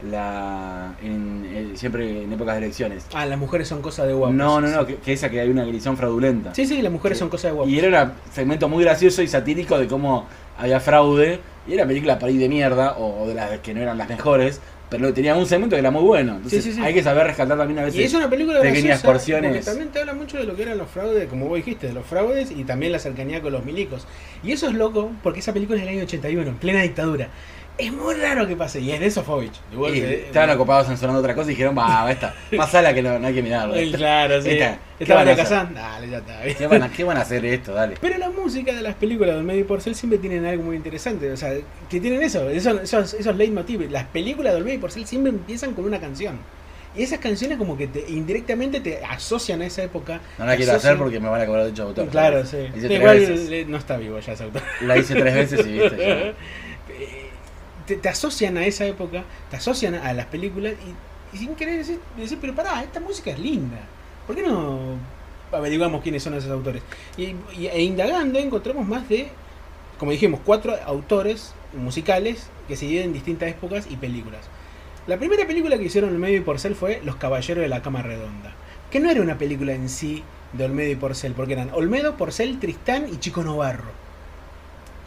[0.10, 3.06] la en, eh, siempre en épocas de elecciones.
[3.14, 4.36] Ah, las mujeres son cosas de guapos.
[4.36, 6.54] No, no, no, que, que esa que hay una elección fraudulenta.
[6.54, 7.20] Sí, sí, las mujeres Sí.
[7.22, 7.72] son cosas de guapos.
[7.72, 10.26] Y era un segmento muy gracioso y satírico de cómo
[10.58, 11.40] había fraude.
[11.68, 14.08] Y era película para ir de mierda, o, o de las que no eran las
[14.08, 14.62] mejores.
[14.90, 16.36] Pero tenía un segmento que era muy bueno.
[16.36, 16.84] Entonces Sí, sí, sí.
[16.84, 18.00] hay que saber rescatar también a veces.
[18.00, 19.52] Y es una película pequeñas graciosa, porciones.
[19.52, 21.94] Porque también te habla mucho de lo que eran los fraudes, como vos dijiste, de
[21.94, 24.06] los fraudes y también la cercanía con los milicos.
[24.44, 27.30] Y eso es loco porque esa película es del año 81, en plena dictadura.
[27.78, 28.80] Es muy raro que pase.
[28.80, 29.52] Y es de Sofovich.
[29.74, 33.20] Igual Y que- estaban ocupados censurando otra cosa y dijeron, va, esta, pasala que no,
[33.20, 33.76] no hay que mirarla.
[33.98, 34.52] Claro, sí.
[34.52, 35.36] Esta, ¿qué Esta van a?
[35.36, 36.42] Kazan, dale, ya está.
[36.58, 37.74] ¿Qué van, a, ¿Qué van a hacer esto?
[37.74, 37.96] Dale.
[38.00, 41.30] Pero la música de las películas del Medio Porcel siempre tienen algo muy interesante.
[41.32, 41.54] O sea,
[41.90, 43.92] que tienen eso, esos, esos, esos leitmotiv.
[43.92, 46.40] Las películas del Medio Porcel siempre empiezan con una canción.
[46.98, 50.22] Y esas canciones como que te, indirectamente te asocian a esa época.
[50.38, 52.08] No la quiero asocian- hacer porque me van a cobrar derecho de autor.
[52.08, 52.56] Claro, sí.
[52.74, 53.68] Igual veces.
[53.68, 54.62] no está vivo ya ese autor.
[54.84, 56.34] La hice tres veces y viste.
[57.88, 60.74] te, asocian a esa época, te asocian a las películas
[61.34, 63.80] y, y sin querer decir, decir, pero pará, esta música es linda.
[64.26, 64.98] ¿Por qué no
[65.52, 66.82] averiguamos quiénes son esos autores?
[67.18, 69.30] Y, y- e indagando encontramos más de,
[69.98, 74.42] como dijimos, cuatro autores musicales que se dividen en distintas épocas y películas.
[75.08, 78.02] La primera película que hicieron el medio y porcel fue Los Caballeros de la Cama
[78.02, 78.54] Redonda,
[78.90, 80.24] que no era una película en sí
[80.54, 84.05] de Olmedo y Porcel, porque eran Olmedo, Porcel, Tristán y Chico Novarro.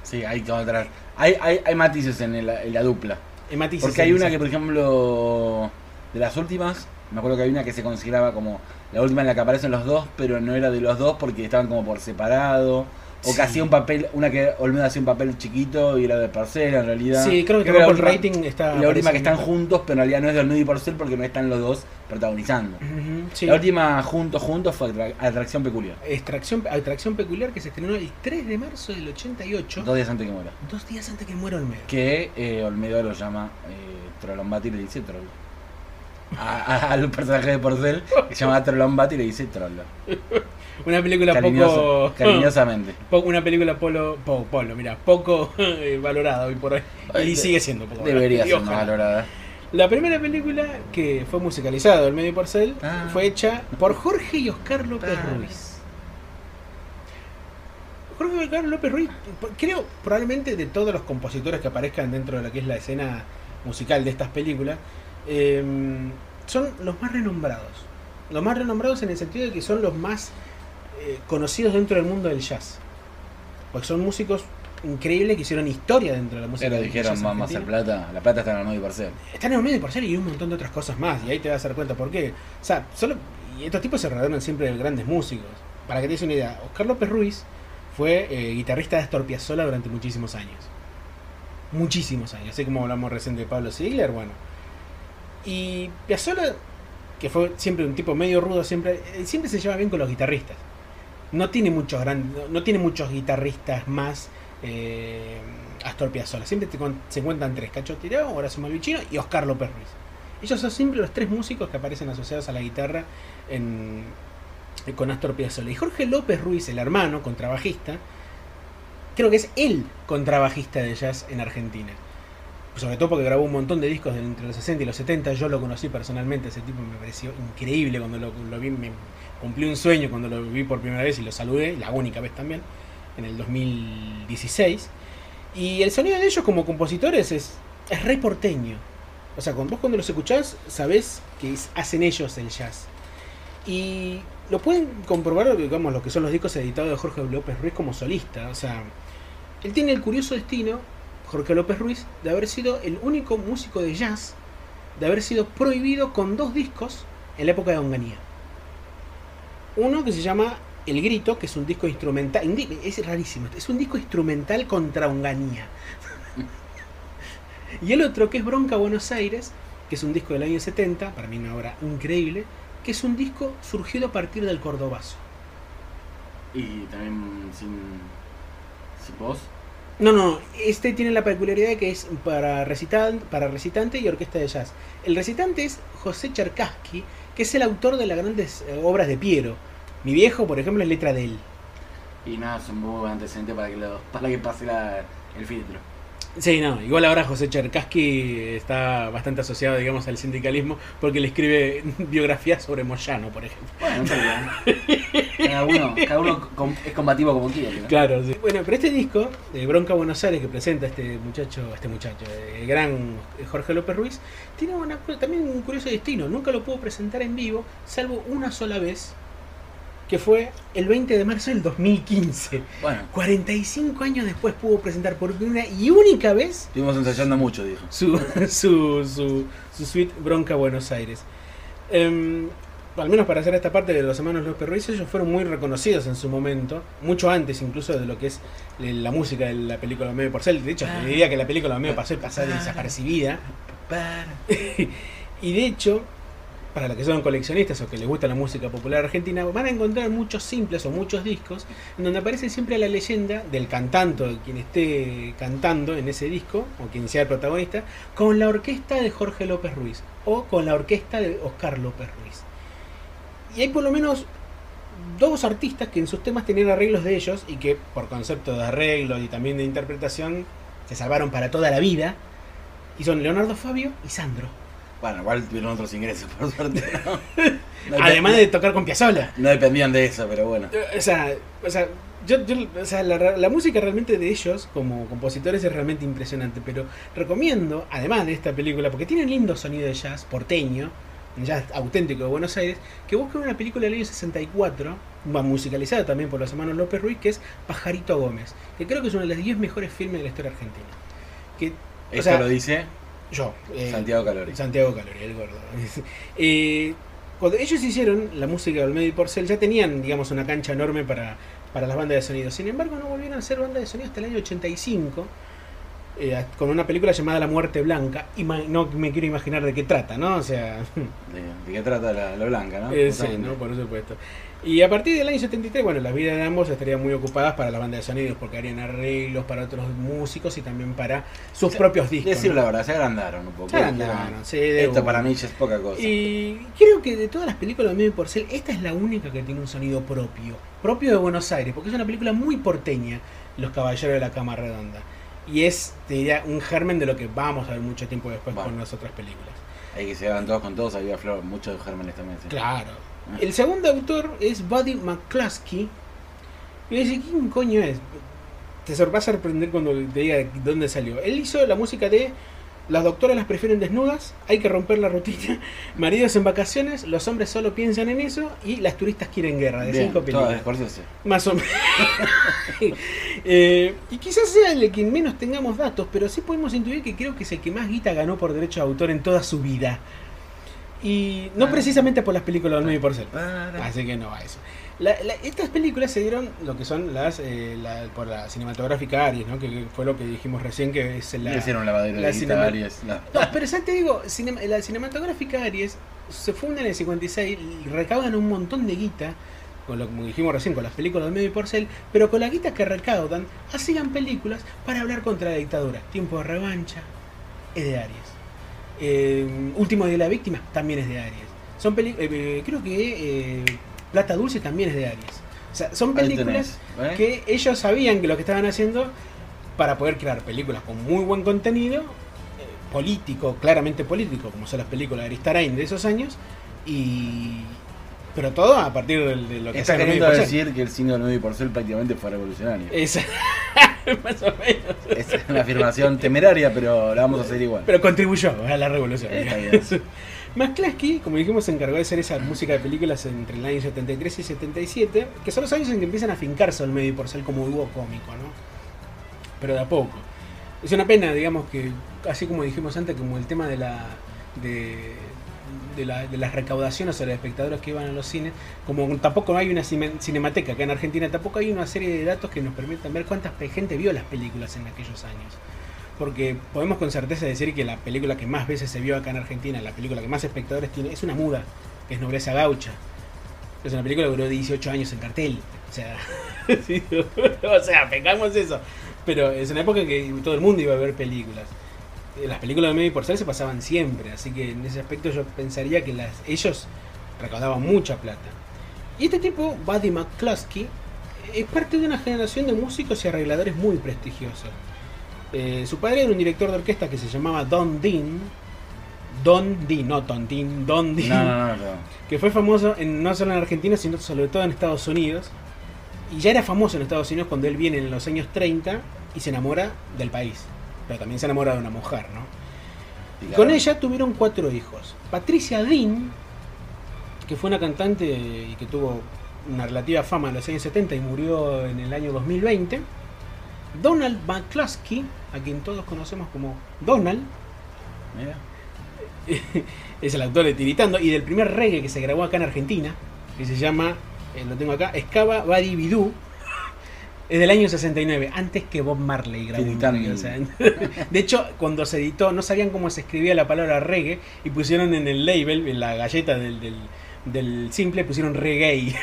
[0.09, 0.89] Sí, hay que encontrar.
[1.17, 3.19] Hay, hay, hay matices en, el- en la dupla.
[3.51, 4.31] Y matices Porque hay una esa.
[4.31, 5.71] que, por ejemplo,
[6.13, 8.61] de las últimas, me acuerdo que hay una que se consideraba como
[8.93, 11.45] la última en la que aparecen los dos, pero no era de los dos porque
[11.45, 12.87] estaban como por separado.
[13.25, 13.35] O Sí.
[13.37, 16.79] que hacía un papel, una que Olmedo hacía un papel chiquito y era de Parcela
[16.81, 17.25] en realidad.
[17.25, 18.75] Sí, creo que la tampoco el última- rating está.
[18.77, 21.17] la última que están juntos, pero en realidad no es de Olmedo y Porcel porque
[21.17, 22.79] no están los dos protagonizando.
[23.35, 23.47] Sí.
[23.47, 25.97] La última juntos, juntos fue Atra- Atracción Peculiar.
[26.07, 30.27] Extracción, atracción peculiar que se estrenó el 3 de marzo del 88, Dos días antes
[30.27, 30.51] que muera.
[30.71, 31.81] dos días antes que muera Olmedo.
[31.89, 35.03] Que eh, Olmedo lo llama eh, Trolombati y le dice
[36.39, 39.83] a- al personaje de Porcel que se llama Trolombati y le dice Trollo.
[40.87, 42.13] Una película Cariñosa- poco.
[42.17, 42.95] cariñosamente.
[43.11, 46.83] po- una película polo, po- polo, mira, poco eh, valorada hoy por hoy.
[47.25, 49.27] Y sigue siendo poco Debería ser más valorada.
[49.73, 53.09] La primera película que fue musicalizada del medio Porcel Ah.
[53.13, 55.35] fue hecha por Jorge y Oscar López Ah.
[55.37, 55.79] Ruiz.
[58.17, 59.11] Jorge y Oscar López Ruiz,
[59.59, 63.25] creo probablemente de todos los compositores que aparezcan dentro de lo que es la escena
[63.65, 64.79] musical de estas películas,
[65.29, 65.63] eh,
[66.47, 67.67] son los más renombrados.
[68.31, 70.31] Los más renombrados en el sentido de que son los más
[71.01, 72.79] eh, conocidos dentro del mundo del jazz.
[73.73, 74.45] Porque son músicos
[74.85, 76.71] increíbles que hicieron historia dentro de la música.
[76.71, 77.65] Pero dijeron hacer argentino.
[77.65, 78.11] plata.
[78.13, 79.11] La plata está en Olmedo y Porcel.
[79.33, 81.23] Están en el medio de Porcel y un montón de otras cosas más.
[81.25, 82.33] Y ahí te vas a dar cuenta por qué.
[82.61, 83.17] O sea, solo.
[83.59, 85.47] Y estos tipos se rodearon siempre de grandes músicos.
[85.87, 87.45] Para que te des una idea, Oscar López Ruiz
[87.97, 90.69] fue eh, guitarrista de Astor Piazzolla durante muchísimos años.
[91.73, 92.51] Muchísimos años.
[92.51, 94.31] Así como hablamos recién de Pablo Ziegler, bueno.
[95.45, 96.55] Y Piazzolla,
[97.19, 100.09] que fue siempre un tipo medio rudo, siempre, eh, siempre se lleva bien con los
[100.09, 100.57] guitarristas.
[101.33, 104.29] No tiene muchos gran- no- tiene muchos guitarristas más
[104.63, 105.39] eh,
[105.85, 106.47] Astor Piazzolla.
[106.47, 106.69] Siempre
[107.09, 109.89] se encuentran tres, Cacho Tirado, Horacio Malvicino y Oscar López Ruiz.
[110.43, 113.05] Ellos son siempre los tres músicos que aparecen asociados a la guitarra
[113.51, 114.03] en,
[114.87, 115.71] eh, con Astor Piazzolla.
[115.71, 117.97] Y Jorge López Ruiz, el hermano, contrabajista,
[119.17, 121.93] creo que es el contrabajista de jazz en Argentina.
[122.77, 125.33] Sobre todo porque grabó un montón de discos entre los 60 y los 70.
[125.33, 128.71] Yo lo conocí personalmente, ese tipo me pareció increíble cuando lo, lo vi.
[128.71, 128.91] Me
[129.41, 132.35] cumplí un sueño cuando lo vi por primera vez y lo saludé, la única vez
[132.35, 132.63] también,
[133.17, 134.89] en el 2016.
[135.55, 137.55] Y el sonido de ellos como compositores es,
[137.91, 138.21] es re.
[139.37, 142.87] O sea, vos cuando los escuchás, sabés que hacen ellos el jazz.
[143.67, 144.21] Y
[144.51, 147.93] lo pueden comprobar, digamos, lo que son los discos editados de Jorge López Ruiz como
[147.93, 148.49] solista.
[148.49, 148.83] O sea,
[149.63, 150.81] él tiene el curioso destino,
[151.27, 154.35] Jorge López Ruiz, de haber sido el único músico de jazz
[155.01, 157.05] de haber sido prohibido con dos discos
[157.37, 158.17] en la época de Onganía.
[159.79, 160.57] Uno que se llama
[160.87, 162.53] El Grito, que es un disco instrumental,
[162.83, 165.69] es rarísimo, es un disco instrumental contra Onganía.
[167.83, 169.53] y el otro que es Bronca Buenos Aires,
[169.89, 172.45] que es un disco del año 70, para mí una obra increíble,
[172.83, 175.17] que es un disco surgido a partir del cordobazo.
[176.55, 177.79] Y también sin.
[179.07, 179.39] sin voz.
[180.01, 182.67] No, no, este tiene la peculiaridad de que es para,
[183.31, 184.73] para recitante y orquesta de jazz.
[185.05, 187.05] El recitante es José Cherkassky,
[187.37, 189.68] que es el autor de las grandes eh, obras de Piero.
[190.05, 191.39] Mi viejo, por ejemplo, es letra de él.
[192.27, 195.03] Y nada, es un buen antecedente para que, lo, para que pase la-
[195.39, 195.79] el filtro.
[196.39, 201.83] Sí, no, igual ahora José Cherkassky está bastante asociado, digamos, al sindicalismo porque le escribe
[201.99, 203.69] biografías sobre Moyano, por ejemplo.
[203.81, 204.05] Bueno.
[205.37, 206.49] Cada uno, cada uno
[206.85, 207.81] es combativo como quiere.
[207.81, 207.89] ¿no?
[207.89, 208.37] Claro, sí.
[208.41, 212.25] Bueno, pero este disco, de Bronca Buenos Aires, que presenta este muchacho, este muchacho,
[212.57, 213.17] el gran
[213.51, 214.21] Jorge López Ruiz,
[214.57, 216.29] tiene una, también un curioso destino.
[216.29, 219.13] Nunca lo pudo presentar en vivo, salvo una sola vez,
[220.09, 222.63] que fue el 20 de marzo del 2015.
[222.81, 227.85] Bueno, 45 años después pudo presentar por primera y única vez estuvimos ensayando mucho, dijo.
[227.91, 229.45] su, su, su,
[229.77, 231.23] su suite Bronca Buenos Aires.
[231.91, 232.49] Em,
[232.97, 236.07] al menos para hacer esta parte de los hermanos López Ruiz, ellos fueron muy reconocidos
[236.07, 238.41] en su momento, mucho antes incluso de lo que es
[238.79, 240.65] la música de la película Medio Porcel.
[240.65, 243.39] De hecho, te diría que la película Medio Porcel pasaba desapercibida.
[245.43, 246.03] y de hecho,
[246.75, 249.71] para los que son coleccionistas o que les gusta la música popular argentina, van a
[249.71, 251.67] encontrar muchos simples o muchos discos
[251.97, 256.67] en donde aparece siempre la leyenda del cantante, o quien esté cantando en ese disco,
[256.79, 260.75] o quien sea el protagonista, con la orquesta de Jorge López Ruiz o con la
[260.75, 262.43] orquesta de Oscar López Ruiz.
[263.57, 264.27] Y hay por lo menos
[265.19, 268.65] dos artistas que en sus temas tenían arreglos de ellos y que por concepto de
[268.65, 270.45] arreglo y también de interpretación
[270.89, 272.15] se salvaron para toda la vida.
[272.99, 274.49] Y son Leonardo Fabio y Sandro.
[275.01, 276.83] Bueno, igual tuvieron otros ingresos, por suerte.
[277.05, 277.13] ¿no?
[277.13, 279.33] No dep- Además de tocar con Piazzolla.
[279.37, 280.69] No dependían de eso, pero bueno.
[280.97, 281.33] O sea,
[281.65, 281.87] o sea,
[282.27, 286.61] yo, yo- o sea, la, la música realmente de ellos como compositores es realmente impresionante,
[286.65, 290.91] pero recomiendo, además de esta película, porque tiene lindo sonido de jazz porteño,
[291.41, 294.97] ya auténtico de Buenos Aires, que buscan una película del año 64,
[295.35, 299.09] va musicalizada también por los hermanos López Ruiz, que es Pajarito Gómez, que creo que
[299.09, 300.87] es uno de los 10 mejores filmes de la historia argentina.
[301.57, 301.73] Que, o
[302.11, 302.85] Esto sea, lo dice
[303.31, 304.55] yo, eh, Santiago Calori.
[304.57, 305.57] Santiago Calori, el gordo.
[306.37, 306.95] Eh,
[307.39, 311.05] cuando ellos hicieron la música de Olmedo y Porcel, ya tenían, digamos, una cancha enorme
[311.05, 311.37] para,
[311.73, 312.51] para las bandas de sonido.
[312.51, 315.27] Sin embargo, no volvieron a ser banda de sonido hasta el año 85,
[316.21, 318.27] eh, con una película llamada La Muerte Blanca.
[318.37, 320.37] Y no me quiero imaginar de qué trata, ¿no?
[320.37, 320.79] O sea,
[321.33, 322.93] ¿De, de qué trata la, la blanca, no?
[322.93, 323.39] eh, sí.
[323.39, 323.55] ¿no?
[323.55, 324.17] Por supuesto.
[324.65, 327.71] Y a partir del año 73, bueno, las vidas de ambos estarían muy ocupadas para
[327.71, 332.11] la banda de sonidos, porque harían arreglos para otros músicos y también para sus propios
[332.11, 332.31] discos.
[332.31, 332.57] Decir ¿no?
[332.57, 333.69] la verdad, se agrandaron un poco.
[333.71, 336.01] Se agrandaron, sí, de Esto para mí ya es poca cosa.
[336.01, 339.43] Y creo que de todas las películas de Mimi Porcel, esta es la única que
[339.45, 340.57] tiene un sonido propio.
[340.83, 343.21] Propio de Buenos Aires, porque es una película muy porteña,
[343.59, 345.01] Los Caballeros de la Cama Redonda.
[345.47, 348.55] Y es, te diría, un germen de lo que vamos a ver mucho tiempo después
[348.57, 348.71] Bueno.
[348.71, 349.55] con las otras películas.
[349.97, 352.39] Hay que se hagan todos con todos, había flor, muchos gérmenes también.
[352.43, 352.49] sí.
[352.49, 352.91] Claro.
[353.41, 355.89] El segundo autor es Buddy McCluskey.
[356.91, 357.99] Y dice, ¿quién coño es?
[358.87, 361.21] Te va a sorprender cuando te diga de dónde salió.
[361.21, 362.33] Él hizo la música de
[362.89, 365.61] Las doctoras las prefieren desnudas, hay que romper la rutina,
[365.99, 369.93] maridos en vacaciones, los hombres solo piensan en eso y las turistas quieren guerra, de
[369.93, 370.49] Bien, cinco de películas.
[371.25, 371.69] Más o menos.
[373.45, 377.37] Eh, y quizás sea el que menos tengamos datos, pero sí podemos intuir que creo
[377.37, 380.01] que es el que más guita ganó por derecho de autor en toda su vida.
[381.03, 381.71] Y no Ah.
[381.71, 383.29] precisamente por las películas del 9%.
[383.83, 384.59] Así que no va eso.
[384.99, 389.27] La- la- estas películas se dieron lo que son las eh, la- por la cinematográfica
[389.27, 389.57] Aries, ¿no?
[389.61, 392.53] que, que fue lo que dijimos recién que es la, Le hicieron lavadero la de
[392.55, 393.05] Aries.
[393.05, 393.15] No.
[393.15, 394.23] no, pero ya te digo,
[394.67, 395.97] la cinematográfica Aries
[396.29, 399.35] se funda en el 56 y recaudan un montón de guita,
[399.87, 402.49] con lo como dijimos recién, con las películas del medio y porcel, pero con la
[402.49, 406.01] guita que recaudan, hacían películas para hablar contra la dictadura.
[406.11, 407.03] Tiempo de revancha
[407.77, 408.17] es de Aries.
[409.01, 409.47] Eh,
[409.77, 411.49] Último día de la víctima también es de Aries.
[411.79, 413.65] Son eh, eh, creo que eh,
[414.13, 415.43] Plata Dulce también es de Aries.
[415.73, 419.07] O sea, son películas tenés, que ellos sabían que lo que estaban haciendo
[419.77, 422.03] para poder crear películas con muy buen contenido,
[422.93, 426.37] político, claramente político, como son las películas de Aristarain de esos años,
[426.87, 427.61] y
[428.39, 431.71] pero todo a partir de, lo que Está queriendo decir que el 9 y Porcel
[431.71, 432.87] prácticamente fue revolucionario.
[432.93, 433.21] Esa-
[434.23, 434.97] más o menos.
[435.11, 437.83] Es una afirmación temeraria, pero la vamos a hacer igual.
[437.85, 439.33] Pero contribuyó a la revolución.
[439.33, 439.83] Está bien.
[440.55, 444.39] McCluskey, como dijimos, se encargó de hacer esa música de películas entre el año 73
[444.39, 447.67] y 77, que son los años en que empiezan a fincarse el medio porcel como
[447.67, 448.53] dúo cómico, ¿no?
[449.61, 450.17] Pero de a poco.
[450.85, 451.91] Es una pena, digamos, que
[452.31, 454.07] así como dijimos antes, como el tema de la
[454.63, 455.15] de,
[455.99, 458.53] de, la- de las recaudaciones o los espectadores que iban a los cines,
[458.87, 462.51] como tampoco hay una cine- cinemateca acá en Argentina, tampoco hay una serie de datos
[462.51, 465.53] que nos permitan ver cuánta gente vio las películas en aquellos años.
[466.19, 469.37] Porque podemos con certeza decir que la película que más veces se vio acá en
[469.37, 471.63] Argentina, la película que más espectadores tiene, es una muda,
[472.09, 472.91] que es Nobleza Gaucha.
[473.85, 475.59] Es una película que duró 18 años en cartel.
[475.89, 476.17] O sea,
[477.63, 478.81] o sea, pegamos eso.
[479.25, 481.67] Pero es una época en que todo el mundo iba a ver películas.
[482.47, 486.05] Las películas de medio porcel se pasaban siempre, así que en ese aspecto yo pensaría
[486.05, 486.87] que las, ellos
[487.41, 488.49] recaudaban mucha plata.
[489.19, 490.87] Y este tipo, Buddy McCluskey,
[491.55, 494.69] es parte de una generación de músicos y arregladores muy prestigiosos.
[495.53, 498.39] Eh, su padre era un director de orquesta que se llamaba Don Dean.
[499.43, 501.29] Don Dean, no Don Dean, Don Dean.
[501.31, 501.93] No, no, no, no.
[502.29, 505.51] Que fue famoso en- no solo en Argentina, sino sobre todo en Estados Unidos.
[506.37, 509.01] Y ya era famoso en Estados Unidos cuando él viene en los años 30
[509.35, 510.65] y se enamora del país.
[511.09, 512.47] Pero también se enamora de una mujer, ¿no?
[513.47, 515.15] Y Con ella tuvieron cuatro hijos.
[515.31, 516.31] Patricia Dean,
[517.49, 519.21] que fue una cantante y que tuvo
[519.73, 523.01] una relativa fama en los años 70 y murió en el año 2020.
[524.03, 527.41] Donald McCluskey, a quien todos conocemos como Donald,
[528.39, 528.57] mira.
[530.23, 533.15] es el autor de Tiritando y del primer reggae que se grabó acá en Argentina,
[533.57, 534.15] que se llama,
[534.55, 536.33] eh, lo tengo acá, Escava Badi Bidú.
[537.49, 540.59] Es del año 69, antes que Bob Marley grabó o sea,
[541.31, 545.15] de hecho, cuando se editó, no sabían cómo se escribía la palabra reggae y pusieron
[545.15, 546.97] en el label, en la galleta del, del,
[547.47, 549.15] del simple, pusieron reggae.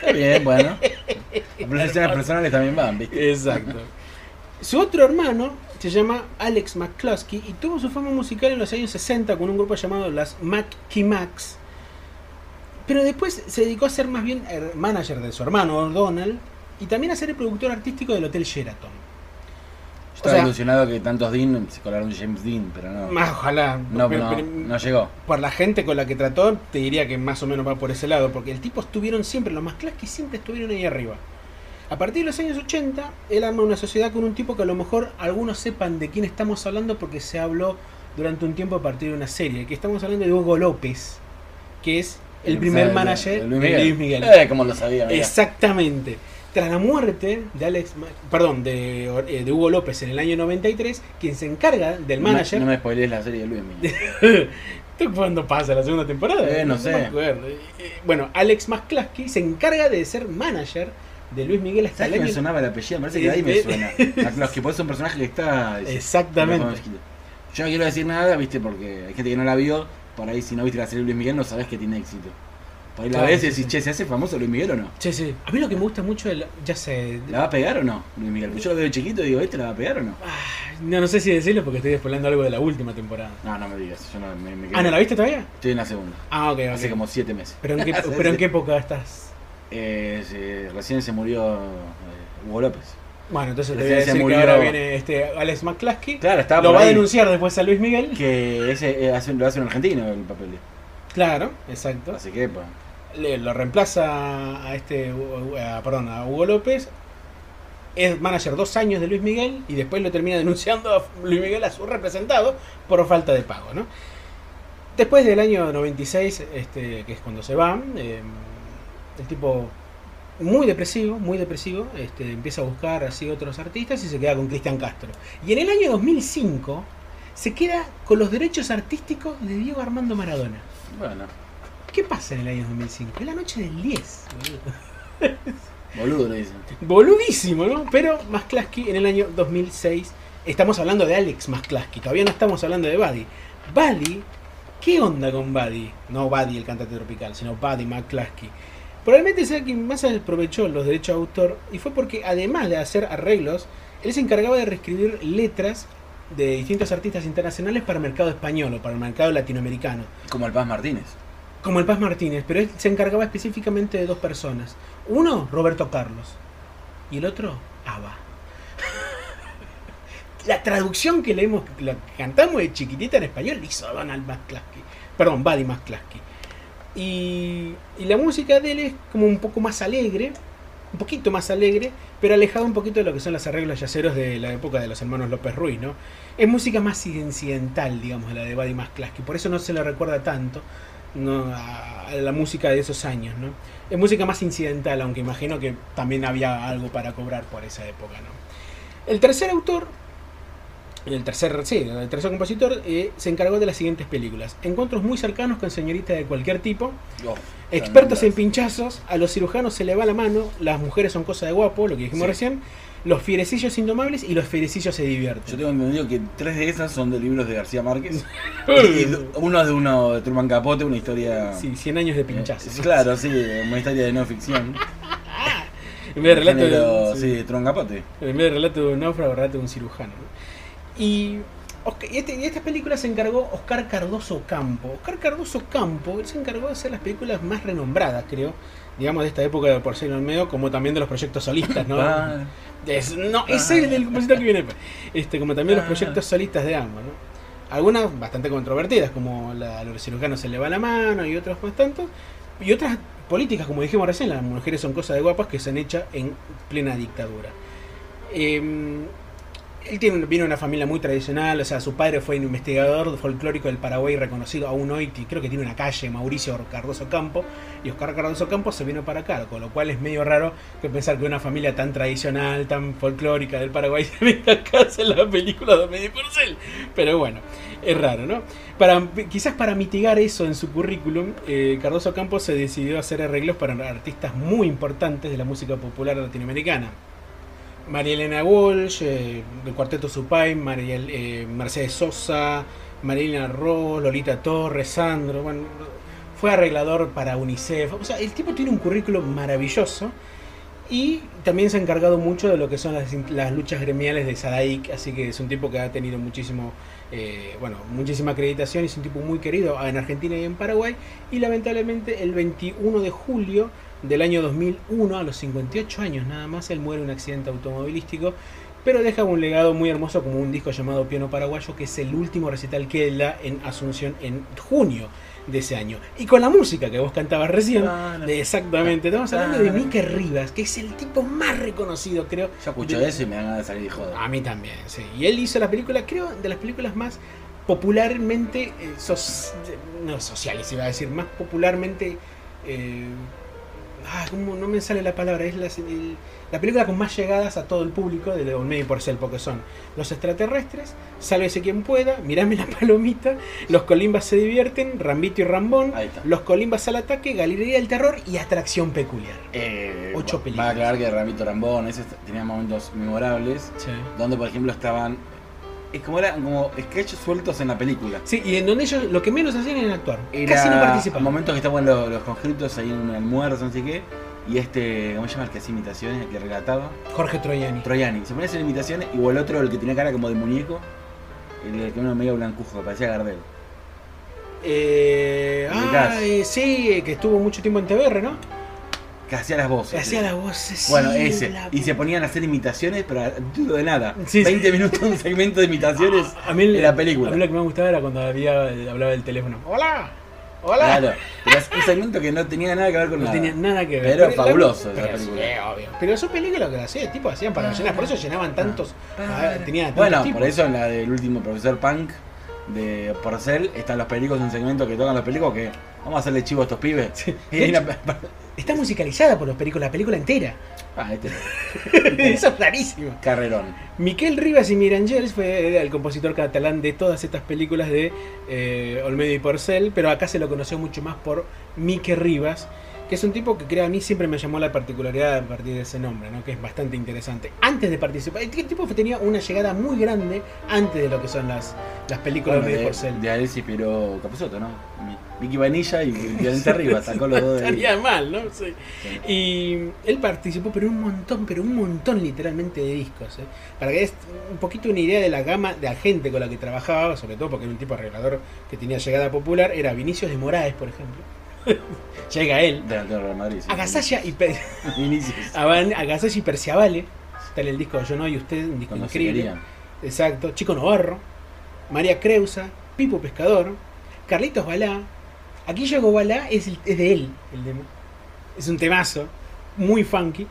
[0.00, 0.76] Está bien, bueno.
[1.64, 3.30] Apreciaciones personales también van, ¿viste?
[3.30, 3.78] Exacto.
[4.60, 8.90] Su otro hermano se llama Alex McCluskey y tuvo su fama musical en los años
[8.90, 11.58] 60 con un grupo llamado las Macky Macs.
[12.86, 16.38] Pero después se dedicó a ser más bien el manager de su hermano Donald
[16.84, 18.90] y también a ser el productor artístico del Hotel Sheraton.
[18.90, 23.08] Yo estaba ilusionado que tantos Dean se colaron James Dean, pero no.
[23.08, 23.78] Más, ojalá.
[23.90, 25.08] No, Pero- no, pero- no llegó.
[25.26, 27.90] por la gente con la que trató, te diría que más o menos va por
[27.90, 31.16] ese lado, porque el tipo estuvieron siempre, los más que siempre estuvieron ahí arriba.
[31.90, 34.66] A partir de los años 80, él arma una sociedad con un tipo que a
[34.66, 37.76] lo mejor algunos sepan de quién estamos hablando porque se habló
[38.16, 41.18] durante un tiempo a partir de una serie, que estamos hablando de Hugo López,
[41.82, 43.96] que es el El primer manager de Luis Luis Miguel.
[43.96, 44.24] Miguel.
[44.24, 45.06] Eh, como lo sabía.
[45.06, 45.18] mira.
[45.18, 46.18] Exactamente.
[46.54, 50.36] Tras la muerte de Alex, Ma- perdón, de, eh, de Hugo López en el año
[50.36, 52.60] 93, quien se encarga del No me- manager.
[52.60, 54.48] No me spoilees la serie de Luis Miguel.
[54.98, 56.48] ¿Tú cuándo pasa la segunda temporada?
[56.48, 56.90] Eh, no sé.
[56.92, 57.46] me acuerdo.
[57.48, 60.88] Eh, eh, Bueno, Alex McCluskey se encarga de ser manager
[61.34, 62.34] de Luis Miguel hasta ¿Sabes el que me año.
[62.34, 63.00] sonaba el apellido?
[63.00, 63.90] Me parece que de ahí me suena.
[64.36, 65.80] Los que puede ser un personaje que está.
[65.80, 66.66] Exactamente.
[67.56, 69.86] Yo no quiero decir nada, viste, porque hay gente que no la vio.
[70.16, 72.28] Por ahí, si no viste la serie de Luis Miguel, no sabes que tiene éxito.
[72.96, 73.70] Por ahí la Claro, ves y sí, decís, sí.
[73.70, 74.88] che, ¿se hace famoso Luis Miguel o no?
[75.00, 75.34] Sí, sí.
[75.46, 77.20] A mí lo que me gusta mucho, el, ya sé.
[77.28, 78.50] ¿La va a pegar o no, Luis Miguel?
[78.50, 80.14] Porque yo lo veo chiquito y digo, ¿este la va a pegar o no?
[80.82, 83.30] No, no sé si decirlo porque estoy despoilando algo de la última temporada.
[83.42, 85.44] No, no me digas, yo no me, me Ah, ¿no la viste todavía?
[85.54, 86.16] Estoy en la segunda.
[86.30, 86.74] Ah, ok, ok.
[86.74, 87.56] Hace como siete meses.
[87.60, 89.30] ¿Pero en qué, Hace- pero en qué época estás?
[89.72, 92.82] Eh, recién se murió eh, Hugo López.
[93.30, 96.18] Bueno, entonces te Recién voy a se murió- que ahora viene este Alex McCluskey.
[96.18, 98.10] Claro, estaba Lo va a denunciar después a Luis Miguel.
[98.16, 100.48] Que ese eh, hace, lo hace un argentino el papel.
[101.14, 102.12] Claro, exacto.
[102.14, 102.66] Así que, pues.
[103.16, 105.12] Le- lo reemplaza a este,
[105.60, 106.88] a- perdón, a Hugo López.
[107.96, 111.62] Es manager dos años de Luis Miguel y después lo termina denunciando a Luis Miguel
[111.64, 112.56] a su representado
[112.88, 113.86] por falta de pago, ¿no?
[114.96, 118.20] Después del año 96, este, que es cuando se va, eh,
[119.18, 119.68] el tipo
[120.40, 124.46] muy depresivo, muy depresivo, este, empieza a buscar así otros artistas y se queda con
[124.48, 125.10] Cristian Castro.
[125.46, 126.84] Y en el año 2005
[127.34, 130.60] se queda con los derechos artísticos de Diego Armando Maradona.
[130.98, 131.24] Bueno,
[131.92, 133.20] ¿Qué pasa en el año 2005?
[133.20, 134.24] Es la noche del 10.
[135.96, 136.28] boludo.
[136.28, 136.56] dicen.
[136.80, 137.86] Boludísimo, ¿no?
[137.90, 140.12] Pero McCluskey en el año 2006,
[140.44, 143.26] estamos hablando de Alex McCluskey, todavía no estamos hablando de Buddy.
[143.72, 144.22] Buddy,
[144.80, 145.92] ¿qué onda con Buddy?
[146.08, 148.50] No Buddy el cantante tropical, sino Buddy McCluskey.
[149.04, 153.04] Probablemente sea quien más aprovechó los derechos de autor y fue porque además de hacer
[153.04, 153.66] arreglos,
[154.02, 155.86] él se encargaba de reescribir letras
[156.36, 160.04] de distintos artistas internacionales para el mercado español o para el mercado latinoamericano.
[160.30, 161.04] Como el Paz Martínez.
[161.62, 164.76] Como el Paz Martínez, pero él se encargaba específicamente de dos personas.
[165.08, 166.34] Uno, Roberto Carlos.
[167.10, 167.54] Y el otro,
[167.86, 168.16] Ava.
[170.46, 174.82] La traducción que leemos, la que cantamos de chiquitita en español, hizo Donald McCluskey.
[175.16, 176.20] Perdón, Buddy McCluskey.
[176.96, 180.32] Y, y la música de él es como un poco más alegre,
[180.94, 181.90] un poquito más alegre,
[182.20, 184.86] pero alejado un poquito de lo que son los arreglos yaceros de la época de
[184.86, 185.94] los hermanos López Ruiz, ¿no?
[186.38, 190.22] Es música más incidental, digamos, la de Buddy McCluskey, por eso no se le recuerda
[190.22, 190.62] tanto
[191.16, 193.48] a la música de esos años, ¿no?
[193.90, 198.14] Es música más incidental, aunque imagino que también había algo para cobrar por esa época,
[198.20, 199.10] ¿no?
[199.12, 199.88] El tercer autor,
[201.06, 204.56] el tercer, sí, el tercer compositor, eh, se encargó de las siguientes películas.
[204.62, 206.92] Encuentros muy cercanos con señoritas de cualquier tipo,
[207.26, 207.34] Oh,
[207.70, 211.46] Expertos en pinchazos, a los cirujanos se le va la mano, las mujeres son cosa
[211.46, 212.28] de guapo, lo que dijimos Sí.
[212.28, 212.60] recién,
[213.04, 215.56] los fierecillos indomables y los fierecillos se Yo divierten.
[215.56, 218.24] tengo entendido que tres de esas son de libros de García Márquez.
[218.68, 219.06] y
[219.36, 221.52] uno es de uno de Truman Capote, una historia.
[221.54, 222.80] Sí, 100 años de eh, pinchazos.
[222.80, 224.74] claro, sí, una historia de no ficción.
[226.16, 227.36] En vez de relato de- Género, sí.
[227.38, 228.02] sí, Truman Capote.
[228.20, 230.12] En vez de relato de un náufrago, relato de un cirujano.
[230.12, 230.53] ¿no?
[230.98, 231.38] Y,
[231.84, 234.92] Oscar- y, este- y esta película se encargó Oscar Cardoso Campo.
[234.94, 238.52] Oscar Cardoso Campo él se encargó de hacer las películas más renombradas, creo,
[238.98, 242.00] digamos, de esta época de Porcino Olmedo, como también de los proyectos solistas, ¿no?
[242.00, 242.44] Ah,
[242.86, 244.76] Es- no, ese es el compositor que viene después.
[245.14, 245.88] Este, como también los Ah.
[245.88, 247.10] proyectos solistas de ambos, ¿no?
[247.74, 251.56] Algunas bastante controvertidas, como la, a los cirujanos se le va la mano y otros
[251.62, 252.04] más tantos.
[252.60, 252.98] Y otras
[253.28, 256.32] políticas, como dijimos recién, las mujeres son cosas de guapas que se han hecho en
[256.68, 257.48] plena dictadura.
[258.32, 258.62] Eh,
[259.90, 263.68] él tiene, de una familia muy tradicional, o sea, su padre fue un investigador folclórico
[263.68, 267.44] del Paraguay reconocido aún hoy, que creo que tiene una calle, Mauricio Cardoso Campo,
[267.82, 271.18] y Oscar Cardoso Campo se vino para acá, con lo cual es medio raro pensar
[271.18, 275.28] que una familia tan tradicional, tan folclórica del Paraguay se venga acá a hacer la
[275.28, 276.56] película de Medio Porcel.
[276.94, 277.40] Pero bueno,
[277.82, 278.42] es raro, ¿no?
[278.78, 283.56] Para, quizás para mitigar eso en su currículum, eh, Cardoso Campos se decidió hacer arreglos
[283.56, 286.90] para artistas muy importantes de la música popular latinoamericana.
[287.88, 292.64] María Elena Walsh, eh, del Cuarteto Supay, María, eh, Mercedes Sosa,
[293.02, 295.62] María Elena Ross, Lolita Torres, Sandro, bueno,
[296.40, 297.92] fue arreglador para UNICEF.
[297.94, 300.10] O sea, el tipo tiene un currículum maravilloso
[300.90, 304.36] y también se ha encargado mucho de lo que son las, las luchas gremiales de
[304.36, 306.72] Sadaic, así que es un tipo que ha tenido muchísimo,
[307.10, 310.96] eh, bueno, muchísima acreditación y es un tipo muy querido en Argentina y en Paraguay.
[311.30, 313.70] Y lamentablemente el 21 de julio
[314.08, 318.34] del año 2001, a los 58 años nada más, él muere en un accidente automovilístico,
[318.84, 322.14] pero deja un legado muy hermoso como un disco llamado Piano Paraguayo, que es el
[322.14, 325.08] último recital que él da en Asunción en junio
[325.46, 325.98] de ese año.
[326.18, 327.84] Y con la música que vos cantabas recién,
[328.26, 332.50] de exactamente, estamos hablando de Mike Rivas, que es el tipo más reconocido, creo.
[332.64, 334.22] Yo escucho de- eso y me dan ganas de salir de joda.
[334.22, 335.02] A mí también, sí.
[335.18, 337.18] Y él hizo la película, creo, de las películas más
[337.66, 338.94] popularmente, eh,
[340.04, 342.18] no sociales iba a decir, más popularmente...
[342.66, 343.06] eh,
[344.06, 344.54] ah, ¿cómo?
[344.54, 346.16] no me sale la palabra, es la, el-
[346.52, 349.60] la película con más llegadas a todo el público de Olmedo y Porcel, porque son
[349.96, 353.36] los extraterrestres, Sálvese quien pueda, Mirame la palomita,
[353.68, 355.92] los Colimbas se divierten, Rambito y Rambón,
[356.24, 359.34] los Colimbas al ataque, Galería del Terror y Atracción Peculiar.
[359.52, 360.66] Eh, Ocho películas.
[360.66, 363.72] Va a aclarar que Ramito Rambón, ese tenía momentos memorables,
[364.18, 365.16] donde por ejemplo estaban.
[365.94, 368.18] Es como eran como sketches sueltos en la película.
[368.24, 370.18] Sí, y en donde ellos lo que menos hacían era actuar.
[370.32, 371.22] Era Casi no participaban.
[371.22, 374.02] momentos que estaban los, los conscriptos ahí en un almuerzo, no sé qué.
[374.48, 376.22] Y este, ¿cómo se llama el que hacía imitaciones?
[376.22, 376.90] El que relataba.
[377.12, 377.80] Jorge Troyani.
[377.82, 378.26] Troyani.
[378.26, 379.06] Se ponía a hacer imitaciones.
[379.14, 380.80] Y el otro, el que tenía cara como de muñeco.
[381.64, 383.36] El que uno medio blancujo, que parecía Gardel.
[384.64, 388.32] Eh, ah, eh, sí, que estuvo mucho tiempo en TBR, ¿no?
[389.28, 389.94] Que hacía las voces.
[389.94, 390.86] Que hacía las voces.
[390.90, 391.48] Bueno, sí, ese.
[391.50, 393.22] la Y se ponían a hacer imitaciones, pero
[393.54, 394.14] dudo de nada.
[394.26, 394.44] Sí, sí.
[394.44, 397.30] 20 minutos un segmento de imitaciones A mí, de la película.
[397.30, 399.58] A mí lo que me gustaba era cuando había, hablaba del teléfono.
[399.66, 400.10] ¡Hola!
[400.62, 400.98] ¡Hola!
[400.98, 401.12] Claro.
[401.44, 403.32] Pero es un segmento que no tenía nada que ver con No nada.
[403.34, 404.12] tenía nada que ver.
[404.16, 405.42] Pero la- fabuloso esa pero, película.
[405.42, 405.86] sí, obvio.
[406.00, 407.94] Pero son películas que las hacía, tipo, hacían para llenar.
[407.94, 408.94] Por eso llenaban tantos.
[409.18, 410.38] ah, tenía tantos Bueno, tipos.
[410.40, 412.10] por eso en la del último profesor Punk
[412.68, 415.70] de Porcel están los pericos, un segmento que tocan los pericos que
[416.02, 417.10] vamos a hacerle chivo a estos pibes.
[417.52, 417.80] Y hay una-
[418.56, 420.54] Está musicalizada por los películas, la película entera.
[420.96, 421.28] Ah, este
[422.32, 423.16] Eso es rarísimo.
[423.20, 423.66] carrerón.
[423.98, 428.12] Miquel Rivas y Mirangels fue el compositor catalán de todas estas películas de
[428.48, 431.44] eh, Olmedo y Porcel, pero acá se lo conoció mucho más por
[431.76, 432.68] Mique Rivas,
[433.08, 435.74] que es un tipo que creo a mí siempre me llamó la particularidad a partir
[435.74, 436.44] de ese nombre, ¿no?
[436.44, 437.50] que es bastante interesante.
[437.60, 441.48] Antes de participar, el tipo tenía una llegada muy grande antes de lo que son
[441.48, 441.74] las,
[442.08, 443.20] las películas Bueno, de Olmedo y Porcel.
[443.20, 444.68] de ahí se inspiró Capusotto, ¿no?
[445.04, 447.66] Mi- Vicky Vanilla y Violeta arriba, sacó los dos de.
[447.66, 448.38] Estaría mal, ¿no?
[448.52, 448.72] Sí.
[449.26, 453.38] Y él participó, pero un montón, pero un montón literalmente de discos.
[453.40, 453.44] ¿eh?
[453.78, 454.12] Para que des
[454.50, 457.36] un poquito una idea de la gama de la gente con la que trabajaba, sobre
[457.36, 458.40] todo porque era un tipo arreglador
[458.70, 461.22] que tenía llegada popular, era Vinicius de Moraes, por ejemplo.
[462.32, 462.86] Llega él.
[462.86, 463.58] Del Real Madrid.
[463.60, 463.66] sí.
[463.70, 464.54] Agasalla y, Per-
[465.54, 467.04] Agasalla y Perciavale.
[467.48, 469.52] Está en el disco Yo no y usted, un disco Cuando increíble.
[470.02, 470.50] Exacto.
[470.52, 471.18] Chico Novarro,
[471.90, 473.72] María Creusa, Pipo Pescador,
[474.26, 475.00] Carlitos Balá.
[475.66, 477.82] Aquí llegó Balá, es, el- es de él el demo.
[478.58, 479.28] Es un temazo,
[479.76, 480.46] muy funky.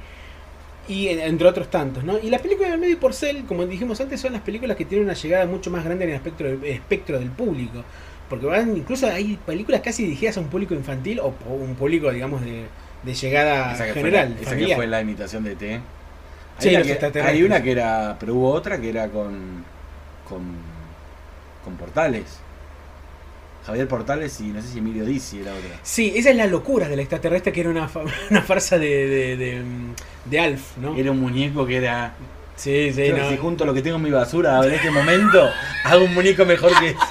[0.88, 2.20] Y en- entre otros tantos, ¿no?
[2.20, 5.06] Y la película de Medio y Porcel, como dijimos antes, son las películas que tienen
[5.06, 7.84] una llegada mucho más grande en el espectro, del- espectro del público.
[8.30, 12.42] Porque van, incluso hay películas casi dirigidas a un público infantil o un público, digamos,
[12.44, 12.66] de,
[13.04, 14.36] de llegada Esa que, fue general.
[14.36, 15.74] la, esa que fue la imitación de T.
[15.76, 15.82] Hay,
[16.60, 19.64] Sí, una que, hay una que era, pero hubo otra que era con,
[20.28, 20.42] con,
[21.64, 22.43] con Portales.
[23.66, 25.80] Javier Portales y no sé si Emilio Dizzi era otra.
[25.84, 29.38] Sí, esa es la locura del extraterrestre que era una, fa- una farsa de, de,
[29.38, 29.62] de,
[30.26, 30.96] de Alf, ¿no?
[30.98, 32.14] Era un muñeco que era.
[32.56, 33.30] Sí, sí, no.
[33.30, 35.50] Si junto lo que tengo en mi basura en este momento,
[35.86, 36.98] hago un muñeco mejor que ese.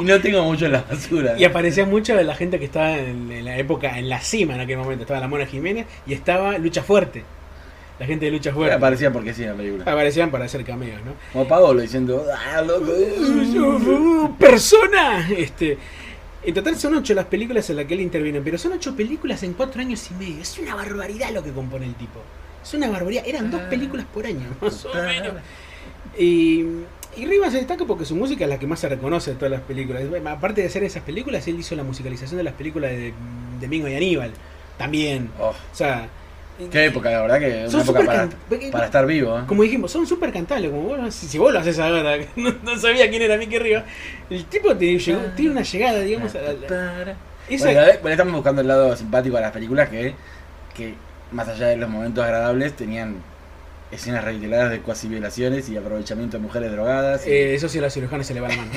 [0.00, 1.38] Y no tengo mucho en la basura.
[1.38, 4.54] Y aparecía mucho de la gente que estaba en, en la época, en la cima
[4.56, 5.02] en aquel momento.
[5.04, 7.22] Estaba la Mona Jiménez y estaba Lucha Fuerte.
[7.98, 8.74] La gente de Lucha Fuerte.
[8.74, 9.82] Aparecía porque sí en la película.
[9.84, 11.12] Aparecían para hacer cameos, ¿no?
[11.32, 14.36] Como Paolo diciendo, ¡ah, loco!
[14.38, 15.28] ¡Persona!
[15.30, 15.78] Este,
[16.42, 19.42] en total son ocho las películas en las que él interviene, pero son ocho películas
[19.44, 20.42] en cuatro años y medio.
[20.42, 22.20] Es una barbaridad lo que compone el tipo.
[22.62, 23.22] Es una barbaridad.
[23.26, 25.34] Eran dos películas por año, más o menos.
[26.18, 26.64] Y,
[27.16, 29.52] y Rivas se destaca porque su música es la que más se reconoce de todas
[29.52, 30.02] las películas.
[30.26, 33.14] Aparte de hacer esas películas, él hizo la musicalización de las películas de,
[33.60, 34.32] de Mingo y Aníbal.
[34.76, 35.30] También.
[35.38, 36.08] Oh, O sea.
[36.70, 38.28] Qué época, la verdad que una época
[38.70, 39.38] para, estar vivo.
[39.38, 39.42] ¿eh?
[39.46, 40.70] Como dijimos, son súper cantables.
[40.70, 43.84] Como vos, si, si vos lo haces ahora, no, no sabía quién era Mickey Rivas.
[44.30, 46.34] El tipo te llegó- tiene una llegada, digamos.
[46.34, 47.16] a la- la-
[47.48, 47.66] esa-
[48.00, 50.14] Bueno, estamos buscando el lado simpático de las películas que,
[50.76, 50.94] que
[51.32, 53.16] más allá de los momentos agradables, tenían
[53.90, 57.26] escenas reiteradas de cuasi violaciones y aprovechamiento de mujeres drogadas.
[57.26, 58.70] y- eh, eso sí a los cirujanos se le va la mano.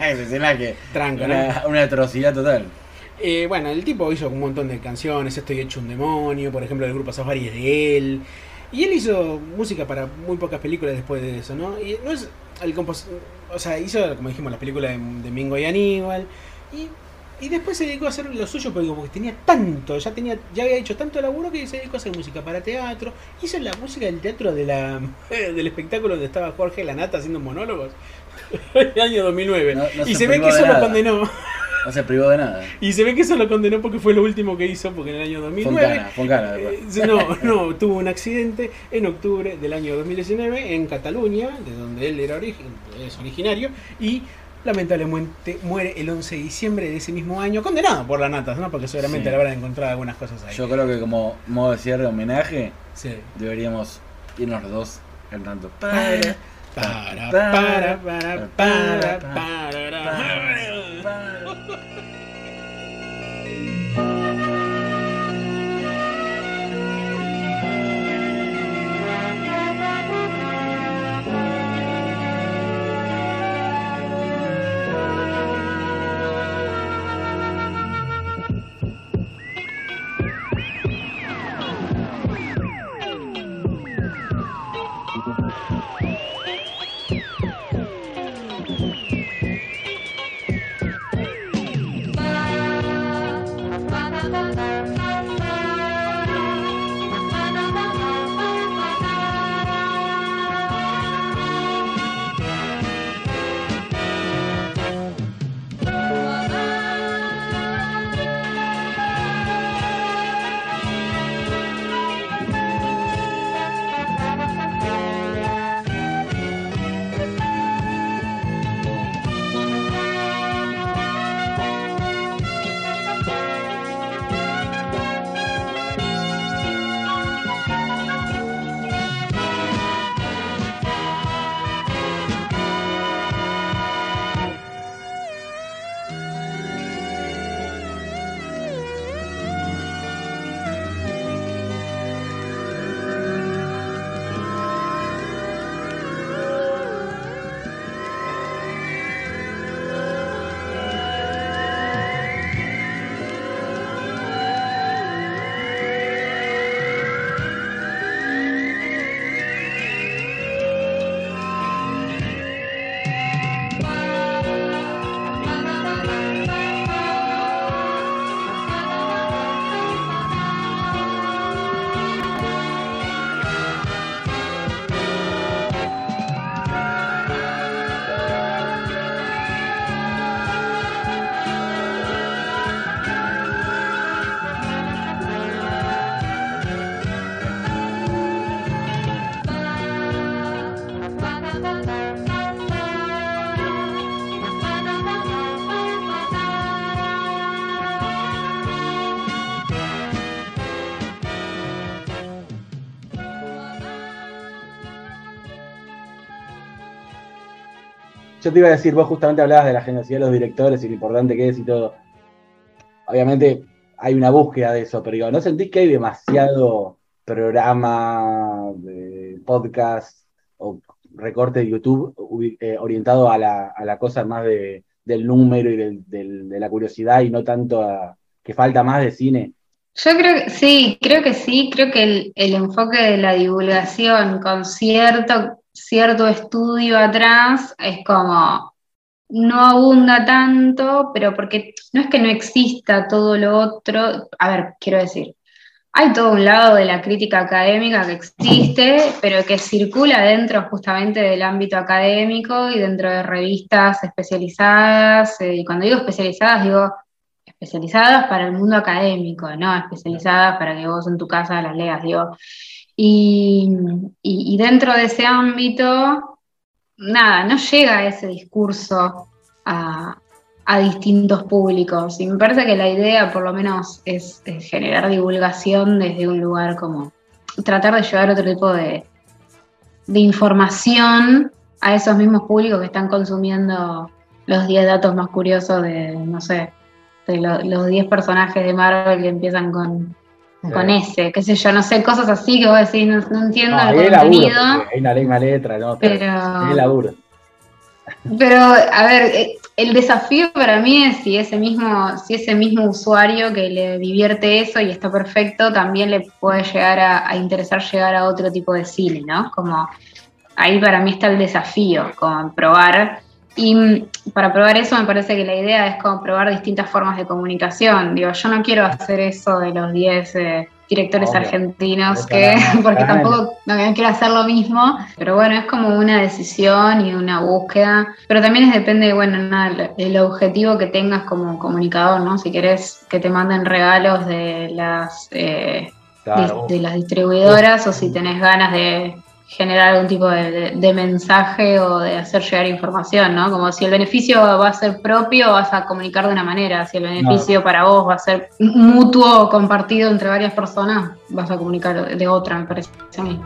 [0.00, 0.74] Esa escena que.
[0.92, 1.68] Tranca, ¿no?
[1.68, 2.66] una atrocidad total.
[3.22, 6.86] Eh, bueno, el tipo hizo un montón de canciones, Estoy hecho un demonio, por ejemplo,
[6.86, 8.20] el grupo Safari es de él.
[8.72, 11.78] Y él hizo música para muy pocas películas después de eso, ¿no?
[11.80, 12.28] Y no es
[12.62, 13.06] el compos
[13.54, 16.26] o sea, hizo, como dijimos, la película de, de Mingo y Aníbal.
[16.72, 16.88] Y,
[17.44, 20.38] y después se dedicó a hacer lo suyo, porque como que tenía tanto, ya tenía,
[20.54, 23.12] ya había hecho tanto laburo que se dedicó a hacer música para teatro.
[23.42, 25.00] Hizo la música del teatro de la,
[25.30, 27.90] del espectáculo donde estaba Jorge Lanata haciendo monólogos.
[28.74, 29.74] el año 2009.
[29.74, 31.30] No- no y se se ve que eso lo condenó.
[31.84, 32.64] No se privó de nada.
[32.80, 35.16] Y se ve que eso lo condenó porque fue lo último que hizo, porque en
[35.16, 36.04] el año 2009...
[36.14, 41.50] Foncana, Foncana, eh, no, no, tuvo un accidente en octubre del año 2019 en Cataluña,
[41.64, 44.22] de donde él era es originario, y
[44.64, 48.70] lamentablemente muere el 11 de diciembre de ese mismo año, condenado por la natas, ¿no?
[48.70, 49.30] Porque seguramente Sí.
[49.30, 50.54] le habrán encontrado algunas cosas ahí.
[50.54, 53.16] Yo creo que como modo de cierre homenaje, Sí.
[53.36, 54.00] deberíamos
[54.38, 55.00] irnos los dos
[55.30, 55.68] cantando.
[55.80, 56.36] Para,
[56.74, 60.81] Para, para, para, para, para.
[61.02, 61.56] Bye.
[208.42, 210.88] Yo te iba a decir, vos justamente hablabas de la generosidad de los directores y
[210.88, 211.94] lo importante que es y todo.
[213.06, 213.62] Obviamente
[213.98, 220.26] hay una búsqueda de eso, pero digo, ¿no sentís que hay demasiado programa, de podcast
[220.58, 220.80] o
[221.14, 222.14] recorte de YouTube
[222.58, 226.68] eh, orientado a la, a la cosa más de, del número y del- de la
[226.68, 229.52] curiosidad y no tanto a que falta más de cine?
[229.94, 234.40] Yo creo que sí, creo que sí, creo que el, el enfoque de la divulgación
[234.40, 234.64] con
[235.72, 238.72] cierto, estudio atrás es como,
[239.28, 244.74] no abunda tanto, pero porque no es que no exista todo lo otro, a ver,
[244.80, 245.34] quiero decir,
[245.94, 251.20] hay todo un lado de la crítica académica que existe, pero que circula dentro justamente
[251.20, 256.94] del ámbito académico y dentro de revistas especializadas, eh, y cuando digo especializadas digo
[257.44, 262.02] especializadas para el mundo académico, no especializadas para que vos en tu casa las leas,
[262.02, 262.36] digo.
[262.96, 266.38] Y, dentro de ese ámbito,
[266.96, 269.28] nada, no llega ese discurso
[269.64, 270.18] a,
[270.80, 272.18] distintos públicos.
[272.18, 276.76] Y me parece que la idea, por lo menos, es, generar divulgación desde un lugar
[276.76, 277.12] como
[277.64, 279.04] tratar de llevar otro tipo de,
[280.14, 284.10] información a esos mismos públicos que están consumiendo
[284.46, 286.72] los 10 datos más curiosos de, no sé,
[287.26, 290.16] de lo- los 10 personajes de Marvel que empiezan con,
[290.62, 293.76] con S, qué sé yo, no sé, cosas así que vos decís, no, no entiendo
[293.76, 294.60] No, el hay laburo, contenido.
[294.76, 295.98] porque hay una misma letra, ¿no?
[295.98, 297.14] Pero- Hay laburo.
[298.38, 302.84] Pero, a ver, eh, el desafío para mí es si ese mismo, si ese mismo
[302.84, 307.80] usuario que le divierte eso y está perfecto, también le puede llegar a, a interesar
[307.82, 309.50] llegar a otro tipo de cine, ¿no?
[309.52, 309.88] Como
[310.56, 313.20] ahí para mí está el desafío, como probar.
[313.56, 317.16] Y mm, para probar eso me parece que la idea es como probar distintas formas
[317.16, 318.14] de comunicación.
[318.14, 321.40] Digo, yo no quiero hacer eso de los 10 eh, directores Obvio.
[321.40, 327.06] argentinos, que, porque tampoco no quiero hacer lo mismo, pero bueno, es como una decisión
[327.06, 332.20] y una búsqueda, pero también es depende, bueno, nada, el objetivo que tengas como comunicador,
[332.20, 332.36] ¿no?
[332.36, 335.90] Si querés que te manden regalos de las, eh,
[336.24, 336.66] Claro.
[336.68, 339.16] de, de las distribuidoras o si tenés ganas de
[339.56, 343.50] generar algún tipo de, de- de mensaje o de hacer llegar información, ¿no?
[343.50, 346.96] Como si el beneficio va a ser propio, vas a comunicar de una manera, si
[346.96, 351.56] el beneficio para vos va a ser mutuo o compartido entre varias personas, vas a
[351.58, 353.40] comunicar de otra, me parece a mí.